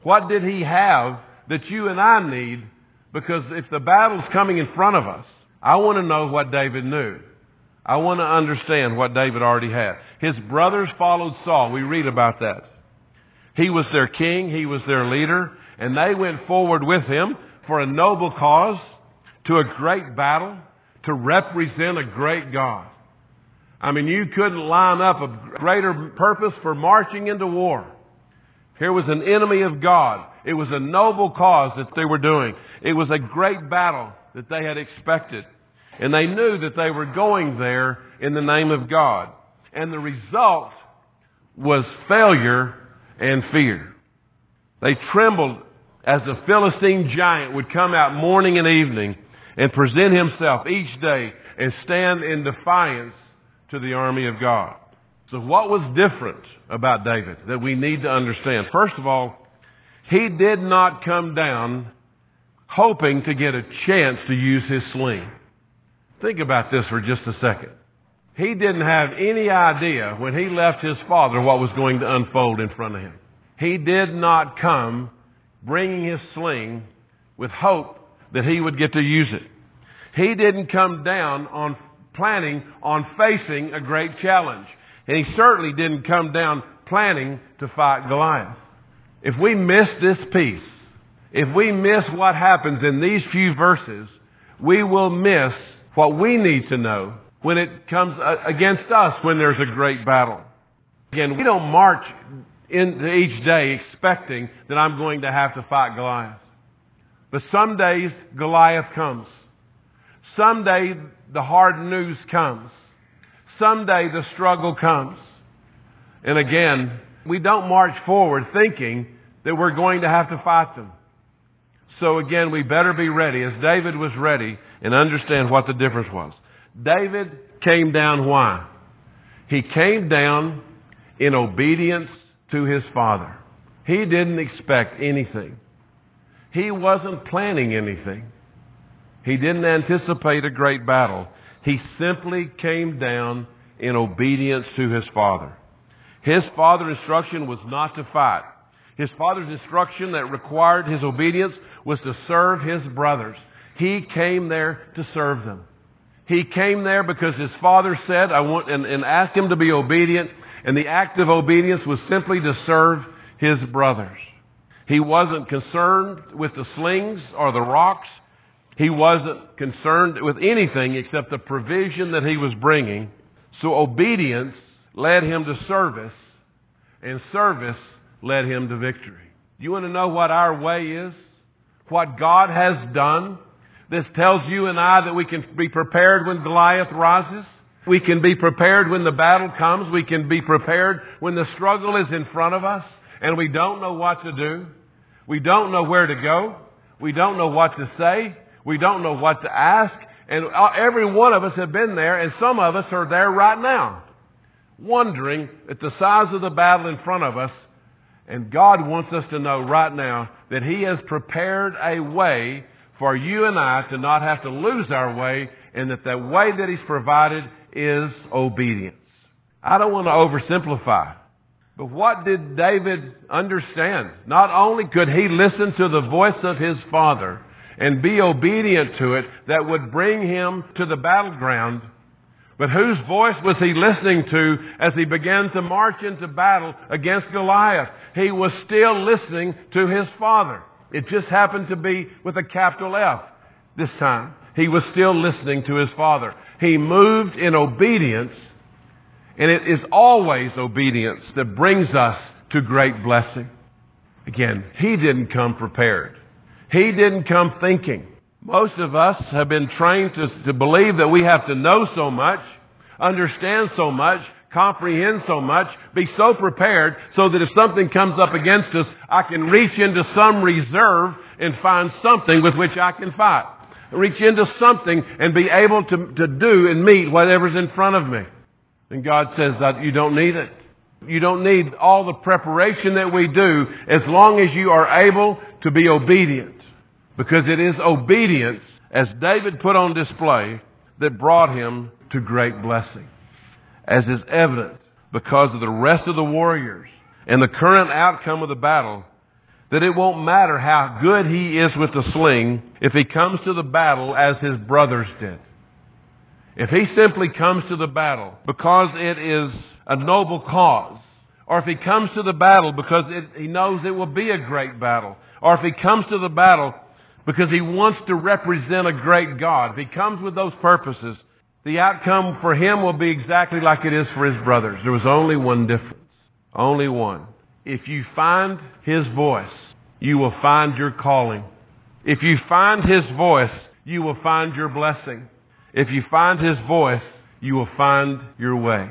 What 0.04 0.30
did 0.30 0.44
he 0.44 0.62
have 0.62 1.20
that 1.50 1.66
you 1.70 1.90
and 1.90 2.00
I 2.00 2.28
need? 2.28 2.64
Because 3.14 3.44
if 3.52 3.66
the 3.72 3.80
battle's 3.80 4.24
coming 4.32 4.58
in 4.58 4.70
front 4.74 4.96
of 4.96 5.08
us, 5.08 5.26
I 5.62 5.78
want 5.78 5.98
to 5.98 6.04
know 6.04 6.28
what 6.28 6.52
David 6.52 6.86
knew. 6.86 7.20
I 7.86 7.98
want 7.98 8.20
to 8.20 8.26
understand 8.26 8.98
what 8.98 9.14
David 9.14 9.42
already 9.42 9.72
had. 9.72 9.96
His 10.20 10.36
brothers 10.50 10.90
followed 10.98 11.36
Saul. 11.46 11.72
We 11.72 11.82
read 11.82 12.06
about 12.06 12.40
that. 12.42 12.64
He 13.56 13.70
was 13.70 13.86
their 13.92 14.08
king. 14.08 14.52
He 14.52 14.66
was 14.66 14.82
their 14.88 15.06
leader. 15.06 15.52
And 15.80 15.98
they 15.98 16.14
went 16.14 16.46
forward 16.48 16.84
with 16.84 17.04
him 17.04 17.38
for 17.66 17.80
a 17.80 17.86
noble 17.86 18.32
cause, 18.32 18.80
to 19.46 19.58
a 19.58 19.64
great 19.64 20.16
battle, 20.16 20.58
to 21.04 21.14
represent 21.14 21.98
a 21.98 22.04
great 22.04 22.52
God. 22.52 22.88
I 23.80 23.92
mean, 23.92 24.08
you 24.08 24.26
couldn't 24.28 24.68
line 24.68 25.02
up 25.02 25.22
a 25.22 25.56
greater 25.56 26.12
purpose 26.16 26.54
for 26.62 26.74
marching 26.74 27.28
into 27.28 27.46
war. 27.46 27.86
Here 28.80 28.92
was 28.92 29.06
an 29.08 29.24
enemy 29.24 29.62
of 29.62 29.82
God. 29.82 30.26
It 30.46 30.54
was 30.54 30.70
a 30.72 30.80
noble 30.80 31.32
cause 31.32 31.74
that 31.78 31.96
they 31.96 32.06
were 32.06 32.18
doing. 32.18 32.56
It 32.82 32.94
was 32.94 33.10
a 33.12 33.20
great 33.20 33.70
battle 33.70 34.14
that 34.36 34.50
they 34.50 34.64
had 34.64 34.78
expected. 34.78 35.46
And 36.00 36.14
they 36.14 36.28
knew 36.28 36.60
that 36.60 36.76
they 36.76 36.92
were 36.92 37.06
going 37.06 37.58
there 37.60 38.00
in 38.20 38.34
the 38.34 38.42
name 38.42 38.72
of 38.72 38.90
God. 38.90 39.30
And 39.74 39.92
the 39.92 40.00
result 40.00 40.72
was 41.56 41.86
failure 42.08 42.76
and 43.20 43.44
fear. 43.52 43.96
They 44.82 44.96
trembled 45.12 45.58
as 46.04 46.22
the 46.26 46.40
Philistine 46.46 47.12
giant 47.16 47.54
would 47.54 47.72
come 47.72 47.94
out 47.94 48.14
morning 48.14 48.58
and 48.58 48.68
evening 48.68 49.18
and 49.58 49.74
present 49.74 50.14
himself 50.14 50.68
each 50.68 51.02
day 51.02 51.34
and 51.58 51.74
stand 51.84 52.24
in 52.24 52.44
defiance 52.44 53.14
to 53.72 53.80
the 53.80 53.94
army 53.94 54.26
of 54.26 54.40
God. 54.40 54.76
So 55.32 55.40
what 55.40 55.70
was 55.70 55.82
different 55.96 56.44
about 56.70 57.04
David 57.04 57.38
that 57.48 57.62
we 57.62 57.76
need 57.76 58.04
to 58.04 58.10
understand? 58.10 58.68
First 58.72 58.94
of 58.98 59.06
all, 59.06 59.48
he 60.10 60.30
did 60.30 60.60
not 60.60 61.04
come 61.04 61.36
down 61.36 61.92
hoping 62.68 63.24
to 63.24 63.34
get 63.34 63.56
a 63.56 63.64
chance 63.86 64.20
to 64.28 64.34
use 64.34 64.64
his 64.70 64.84
sling. 64.94 65.30
Think 66.22 66.40
about 66.40 66.72
this 66.72 66.86
for 66.88 67.02
just 67.02 67.22
a 67.26 67.34
second. 67.42 67.72
He 68.36 68.54
didn't 68.54 68.82
have 68.82 69.14
any 69.14 69.50
idea 69.50 70.16
when 70.18 70.38
he 70.38 70.46
left 70.48 70.84
his 70.84 70.98
father 71.08 71.42
what 71.42 71.60
was 71.60 71.72
going 71.76 72.00
to 72.00 72.16
unfold 72.16 72.60
in 72.60 72.70
front 72.70 72.96
of 72.96 73.02
him. 73.02 73.14
He 73.60 73.78
did 73.78 74.14
not 74.14 74.60
come 74.60 75.10
bringing 75.64 76.06
his 76.06 76.20
sling 76.34 76.84
with 77.36 77.52
hope 77.52 78.00
that 78.34 78.46
he 78.46 78.62
would 78.62 78.78
get 78.78 78.94
to 78.94 79.02
use 79.02 79.30
it. 79.32 79.44
He 80.16 80.36
didn't 80.36 80.72
come 80.72 81.04
down 81.04 81.48
on 81.48 81.78
planning 82.18 82.64
on 82.84 83.08
facing 83.18 83.74
a 83.74 83.80
great 83.80 84.12
challenge. 84.22 84.68
And 85.08 85.16
he 85.16 85.36
certainly 85.36 85.72
didn't 85.72 86.04
come 86.04 86.34
down 86.34 86.64
planning 86.86 87.40
to 87.60 87.72
fight 87.76 88.10
Goliath. 88.10 88.58
If 89.22 89.36
we 89.40 89.56
miss 89.56 89.88
this 90.02 90.18
piece, 90.34 90.62
if 91.32 91.54
we 91.56 91.72
miss 91.72 92.04
what 92.14 92.36
happens 92.36 92.84
in 92.84 93.00
these 93.00 93.22
few 93.32 93.54
verses, 93.54 94.10
we 94.62 94.84
will 94.84 95.10
miss 95.10 95.54
what 95.96 96.18
we 96.18 96.38
need 96.38 96.68
to 96.70 96.78
know 96.78 97.14
when 97.42 97.58
it 97.58 97.88
comes 97.88 98.20
uh, 98.20 98.38
against 98.46 98.92
us 98.92 99.24
when 99.24 99.38
there's 99.38 99.60
a 99.60 99.72
great 99.74 100.06
battle. 100.06 100.42
Again, 101.12 101.38
we 101.38 101.44
don't 101.44 101.70
march 101.72 102.06
into 102.70 103.14
each 103.14 103.46
day 103.46 103.80
expecting 103.80 104.50
that 104.68 104.78
I'm 104.78 104.98
going 104.98 105.22
to 105.22 105.32
have 105.32 105.54
to 105.56 105.66
fight 105.70 105.96
Goliath. 105.96 106.40
But 107.32 107.44
some 107.52 107.78
days 107.78 108.12
Goliath 108.36 108.94
comes. 108.94 109.28
Someday 110.38 110.94
the 111.34 111.42
hard 111.42 111.80
news 111.80 112.18
comes. 112.32 112.72
Someday 113.60 114.10
the 114.10 114.24
struggle 114.34 114.76
comes. 114.76 115.18
And 116.24 116.38
again, 116.38 117.00
we 117.26 117.40
don't 117.40 117.68
march 117.68 117.96
forward 118.06 118.48
thinking 118.54 119.08
that 119.44 119.56
we're 119.56 119.76
going 119.76 120.02
to 120.02 120.08
have 120.08 120.30
to 120.30 120.42
fight 120.44 120.76
them. 120.76 120.92
So 122.00 122.20
again, 122.20 122.52
we 122.52 122.64
better 122.64 122.94
be 122.94 123.10
ready, 123.10 123.42
as 123.44 123.54
David 123.62 123.96
was 123.96 124.12
ready, 124.16 124.60
and 124.82 124.94
understand 124.94 125.50
what 125.50 125.66
the 125.66 125.74
difference 125.74 126.10
was. 126.14 126.34
David 126.82 127.32
came 127.62 127.92
down 127.92 128.28
why? 128.28 128.68
He 129.50 129.64
came 129.64 130.08
down 130.10 130.62
in 131.20 131.34
obedience 131.34 132.10
to 132.52 132.66
his 132.66 132.84
father. 132.94 133.36
He 133.86 133.98
didn't 133.98 134.38
expect 134.38 135.02
anything. 135.02 135.58
He 136.52 136.70
wasn't 136.70 137.26
planning 137.26 137.74
anything. 137.74 138.32
He 139.24 139.38
didn't 139.38 139.66
anticipate 139.66 140.46
a 140.46 140.50
great 140.50 140.86
battle. 140.86 141.28
He 141.64 141.82
simply 142.00 142.50
came 142.58 143.00
down 143.00 143.48
in 143.80 143.96
obedience 143.96 144.66
to 144.76 144.90
his 144.90 145.04
father. 145.14 145.54
His 146.22 146.44
father's 146.56 146.98
instruction 146.98 147.48
was 147.48 147.60
not 147.66 147.96
to 147.96 148.08
fight. 148.12 148.44
His 148.98 149.10
father's 149.18 149.50
instruction 149.50 150.14
that 150.14 150.32
required 150.32 150.88
his 150.88 151.04
obedience 151.04 151.54
was 151.86 152.00
to 152.00 152.16
serve 152.28 152.62
his 152.62 152.82
brothers. 152.94 153.38
He 153.78 154.02
came 154.14 154.50
there 154.50 154.88
to 154.96 155.08
serve 155.14 155.46
them. 155.46 155.64
He 156.26 156.44
came 156.44 156.84
there 156.84 157.04
because 157.04 157.36
his 157.36 157.52
father 157.62 157.98
said, 158.08 158.32
I 158.32 158.42
want, 158.42 158.70
and, 158.70 158.86
and 158.86 159.06
asked 159.06 159.38
him 159.38 159.50
to 159.50 159.56
be 159.56 159.72
obedient, 159.72 160.30
and 160.66 160.76
the 160.76 160.88
act 160.88 161.20
of 161.20 161.30
obedience 161.30 161.82
was 161.86 162.00
simply 162.10 162.42
to 162.42 162.54
serve 162.66 163.00
his 163.38 163.58
brothers. 163.72 164.18
He 164.88 165.00
wasn't 165.00 165.48
concerned 165.48 166.34
with 166.34 166.54
the 166.56 166.66
slings 166.76 167.22
or 167.38 167.52
the 167.52 167.62
rocks. 167.62 168.08
He 168.78 168.90
wasn't 168.90 169.58
concerned 169.58 170.22
with 170.22 170.38
anything 170.38 170.96
except 170.96 171.32
the 171.32 171.40
provision 171.40 172.12
that 172.12 172.24
he 172.24 172.38
was 172.38 172.54
bringing. 172.56 173.12
So 173.62 173.74
obedience 173.74 174.56
led 174.94 175.24
him 175.24 175.46
to 175.46 175.58
service, 175.68 176.14
and 177.02 177.20
service 177.32 177.78
led 178.22 178.46
him 178.46 178.70
to 178.70 178.78
victory. 178.78 179.28
You 179.60 179.72
want 179.72 179.86
to 179.86 179.90
know 179.90 180.10
what 180.10 180.30
our 180.30 180.60
way 180.60 180.92
is? 180.92 181.14
What 181.90 182.20
God 182.20 182.50
has 182.50 182.94
done? 182.94 183.40
This 183.90 184.06
tells 184.16 184.42
you 184.50 184.68
and 184.68 184.80
I 184.80 185.02
that 185.06 185.16
we 185.16 185.26
can 185.26 185.46
be 185.56 185.70
prepared 185.70 186.28
when 186.28 186.44
Goliath 186.44 186.92
rises. 186.92 187.46
We 187.88 188.00
can 188.00 188.22
be 188.22 188.36
prepared 188.36 188.90
when 188.90 189.04
the 189.04 189.12
battle 189.12 189.52
comes. 189.58 189.94
We 189.94 190.04
can 190.04 190.28
be 190.28 190.42
prepared 190.42 191.02
when 191.20 191.36
the 191.36 191.46
struggle 191.56 191.96
is 191.96 192.08
in 192.12 192.28
front 192.34 192.54
of 192.54 192.66
us 192.66 192.84
and 193.22 193.38
we 193.38 193.48
don't 193.48 193.82
know 193.82 193.94
what 193.94 194.24
to 194.24 194.32
do. 194.34 194.68
We 195.26 195.40
don't 195.40 195.72
know 195.72 195.84
where 195.84 196.06
to 196.06 196.16
go. 196.16 196.58
We 197.00 197.12
don't 197.12 197.38
know 197.38 197.48
what 197.48 197.78
to 197.78 197.90
say. 197.98 198.36
We 198.68 198.78
don't 198.78 199.02
know 199.02 199.14
what 199.14 199.44
to 199.44 199.52
ask. 199.52 199.94
And 200.28 200.44
every 200.76 201.10
one 201.10 201.32
of 201.32 201.46
us 201.46 201.54
have 201.56 201.72
been 201.72 201.96
there 201.96 202.20
and 202.20 202.34
some 202.38 202.60
of 202.60 202.76
us 202.76 202.86
are 202.92 203.08
there 203.10 203.32
right 203.32 203.58
now, 203.58 204.04
wondering 204.78 205.48
at 205.70 205.80
the 205.80 205.94
size 205.98 206.34
of 206.34 206.42
the 206.42 206.50
battle 206.50 206.88
in 206.88 207.00
front 207.06 207.24
of 207.24 207.38
us. 207.38 207.52
And 208.28 208.52
God 208.52 208.86
wants 208.86 209.14
us 209.14 209.24
to 209.30 209.40
know 209.40 209.62
right 209.62 209.96
now 209.96 210.30
that 210.52 210.64
He 210.64 210.82
has 210.82 211.00
prepared 211.08 211.76
a 211.82 212.02
way 212.02 212.66
for 213.00 213.16
you 213.16 213.46
and 213.46 213.58
I 213.58 213.84
to 213.90 213.98
not 213.98 214.22
have 214.22 214.42
to 214.42 214.50
lose 214.50 214.88
our 214.92 215.16
way 215.16 215.50
and 215.74 215.90
that 215.90 216.04
the 216.04 216.18
way 216.18 216.52
that 216.52 216.68
He's 216.68 216.86
provided 216.86 217.46
is 217.72 218.12
obedience. 218.34 218.98
I 219.64 219.78
don't 219.78 219.94
want 219.94 220.08
to 220.08 220.12
oversimplify. 220.12 221.16
But 221.78 221.86
what 221.86 222.26
did 222.26 222.58
David 222.58 223.16
understand? 223.30 224.10
Not 224.26 224.50
only 224.50 224.88
could 224.88 225.08
he 225.08 225.30
listen 225.30 225.74
to 225.78 225.88
the 225.88 226.02
voice 226.02 226.40
of 226.44 226.58
his 226.58 226.76
father 226.92 227.42
and 227.78 228.02
be 228.02 228.22
obedient 228.22 228.98
to 228.98 229.14
it 229.14 229.26
that 229.48 229.66
would 229.66 229.92
bring 229.92 230.28
him 230.28 230.64
to 230.76 230.86
the 230.86 230.98
battleground, 230.98 231.82
but 232.58 232.72
whose 232.72 232.98
voice 233.08 233.36
was 233.44 233.56
he 233.60 233.74
listening 233.74 234.26
to 234.32 234.58
as 234.80 234.94
he 234.96 235.06
began 235.06 235.52
to 235.52 235.62
march 235.62 236.02
into 236.02 236.28
battle 236.28 236.74
against 236.90 237.32
Goliath? 237.32 237.90
He 238.16 238.32
was 238.32 238.52
still 238.66 239.04
listening 239.04 239.54
to 239.74 239.88
his 239.88 240.08
father. 240.18 240.64
It 240.92 241.08
just 241.10 241.28
happened 241.28 241.68
to 241.68 241.76
be 241.76 242.08
with 242.24 242.36
a 242.38 242.44
capital 242.44 242.96
F 242.96 243.22
this 243.78 243.90
time. 244.00 244.34
He 244.56 244.68
was 244.68 244.82
still 244.92 245.14
listening 245.14 245.64
to 245.66 245.76
his 245.76 245.90
father. 245.96 246.34
He 246.60 246.80
moved 246.80 247.36
in 247.36 247.54
obedience, 247.54 248.34
and 249.38 249.52
it 249.52 249.68
is 249.68 249.80
always 249.92 250.52
obedience 250.58 251.22
that 251.36 251.56
brings 251.56 251.94
us 251.94 252.20
to 252.52 252.62
great 252.62 253.04
blessing. 253.04 253.50
Again, 254.26 254.64
he 254.78 254.98
didn't 254.98 255.28
come 255.28 255.56
prepared. 255.56 256.17
He 256.72 256.92
didn't 256.92 257.26
come 257.26 257.56
thinking. 257.62 258.08
Most 258.42 258.74
of 258.78 258.96
us 258.96 259.22
have 259.32 259.50
been 259.50 259.70
trained 259.78 260.14
to, 260.16 260.44
to 260.46 260.54
believe 260.54 260.98
that 260.98 261.08
we 261.08 261.24
have 261.24 261.48
to 261.48 261.56
know 261.56 261.88
so 261.96 262.12
much, 262.12 262.40
understand 263.00 263.72
so 263.76 263.92
much, 263.92 264.22
comprehend 264.54 265.24
so 265.28 265.42
much, 265.42 265.68
be 265.94 266.08
so 266.18 266.34
prepared 266.34 266.96
so 267.16 267.30
that 267.30 267.42
if 267.42 267.50
something 267.58 267.90
comes 267.90 268.20
up 268.20 268.34
against 268.34 268.74
us, 268.76 268.86
I 269.10 269.24
can 269.24 269.44
reach 269.44 269.78
into 269.78 270.04
some 270.20 270.42
reserve 270.42 271.16
and 271.40 271.56
find 271.62 271.92
something 272.02 272.42
with 272.42 272.56
which 272.56 272.78
I 272.78 272.92
can 272.94 273.12
fight 273.14 273.54
reach 273.92 274.20
into 274.20 274.46
something 274.60 275.04
and 275.20 275.34
be 275.34 275.50
able 275.50 275.84
to, 275.84 276.14
to 276.14 276.28
do 276.28 276.68
and 276.68 276.84
meet 276.84 277.10
whatever's 277.10 277.56
in 277.56 277.70
front 277.74 277.96
of 277.96 278.08
me. 278.08 278.22
And 278.90 279.04
God 279.04 279.28
says 279.38 279.54
that 279.60 279.84
you 279.84 279.92
don't 279.92 280.16
need 280.16 280.36
it. 280.36 280.52
You 281.08 281.20
don't 281.20 281.44
need 281.44 281.74
all 281.76 282.06
the 282.06 282.14
preparation 282.14 282.96
that 282.96 283.14
we 283.14 283.28
do 283.28 283.68
as 283.88 284.02
long 284.08 284.40
as 284.40 284.54
you 284.56 284.72
are 284.72 285.06
able 285.06 285.40
to 285.62 285.72
be 285.72 285.88
obedient. 285.88 286.56
Because 287.18 287.48
it 287.48 287.60
is 287.60 287.76
obedience, 287.80 288.62
as 288.92 289.08
David 289.20 289.60
put 289.60 289.76
on 289.76 289.94
display, 289.94 290.62
that 291.00 291.18
brought 291.18 291.56
him 291.56 291.92
to 292.12 292.20
great 292.20 292.62
blessing. 292.62 293.08
As 293.86 294.04
is 294.06 294.22
evident 294.30 294.78
because 295.12 295.54
of 295.54 295.60
the 295.60 295.70
rest 295.70 296.08
of 296.08 296.16
the 296.16 296.24
warriors 296.24 296.90
and 297.26 297.42
the 297.42 297.48
current 297.48 297.92
outcome 297.92 298.44
of 298.44 298.50
the 298.50 298.56
battle 298.56 299.04
that 299.72 299.84
it 299.84 299.90
won't 299.90 300.24
matter 300.24 300.58
how 300.58 301.00
good 301.02 301.26
he 301.26 301.58
is 301.58 301.72
with 301.76 301.94
the 301.94 302.04
sling 302.14 302.62
if 302.82 302.94
he 302.94 303.04
comes 303.04 303.40
to 303.44 303.54
the 303.54 303.64
battle 303.64 304.16
as 304.16 304.38
his 304.38 304.58
brothers 304.58 305.08
did. 305.20 305.40
If 306.56 306.70
he 306.70 306.86
simply 306.96 307.30
comes 307.30 307.64
to 307.70 307.76
the 307.76 307.88
battle 307.88 308.34
because 308.46 308.90
it 308.96 309.18
is 309.20 309.52
a 309.86 309.96
noble 309.96 310.40
cause, 310.40 311.00
or 311.46 311.60
if 311.60 311.66
he 311.66 311.76
comes 311.76 312.10
to 312.16 312.24
the 312.24 312.34
battle 312.34 312.72
because 312.72 313.06
it, 313.08 313.26
he 313.38 313.48
knows 313.48 313.82
it 313.86 313.92
will 313.92 314.06
be 314.06 314.30
a 314.30 314.38
great 314.38 314.80
battle, 314.80 315.18
or 315.42 315.56
if 315.56 315.62
he 315.62 315.72
comes 315.72 316.06
to 316.10 316.18
the 316.18 316.30
battle 316.30 316.74
because 317.28 317.52
he 317.52 317.62
wants 317.62 318.00
to 318.08 318.16
represent 318.16 318.88
a 318.88 318.94
great 318.94 319.38
God, 319.38 319.72
if 319.72 319.78
he 319.78 319.86
comes 319.86 320.24
with 320.24 320.34
those 320.34 320.54
purposes, 320.60 321.16
the 321.64 321.78
outcome 321.78 322.40
for 322.42 322.56
him 322.56 322.82
will 322.82 322.94
be 322.94 323.12
exactly 323.12 323.60
like 323.60 323.86
it 323.86 323.94
is 323.94 324.08
for 324.16 324.26
his 324.26 324.44
brothers. 324.44 324.80
There 324.82 324.92
was 324.92 325.06
only 325.06 325.36
one 325.36 325.68
difference. 325.68 325.98
Only 326.58 326.88
one. 326.88 327.28
If 327.66 327.88
you 327.88 328.04
find 328.16 328.60
His 328.84 329.06
voice, 329.14 329.52
you 330.00 330.18
will 330.18 330.34
find 330.42 330.78
your 330.78 330.92
calling. 330.92 331.44
If 332.04 332.24
you 332.24 332.38
find 332.50 332.84
His 332.84 333.04
voice, 333.16 333.52
you 333.86 334.02
will 334.02 334.18
find 334.24 334.56
your 334.56 334.70
blessing. 334.70 335.30
If 335.74 335.90
you 335.92 336.04
find 336.10 336.40
His 336.40 336.58
voice, 336.68 337.04
you 337.42 337.54
will 337.54 337.70
find 337.78 338.20
your 338.40 338.56
way. 338.56 338.90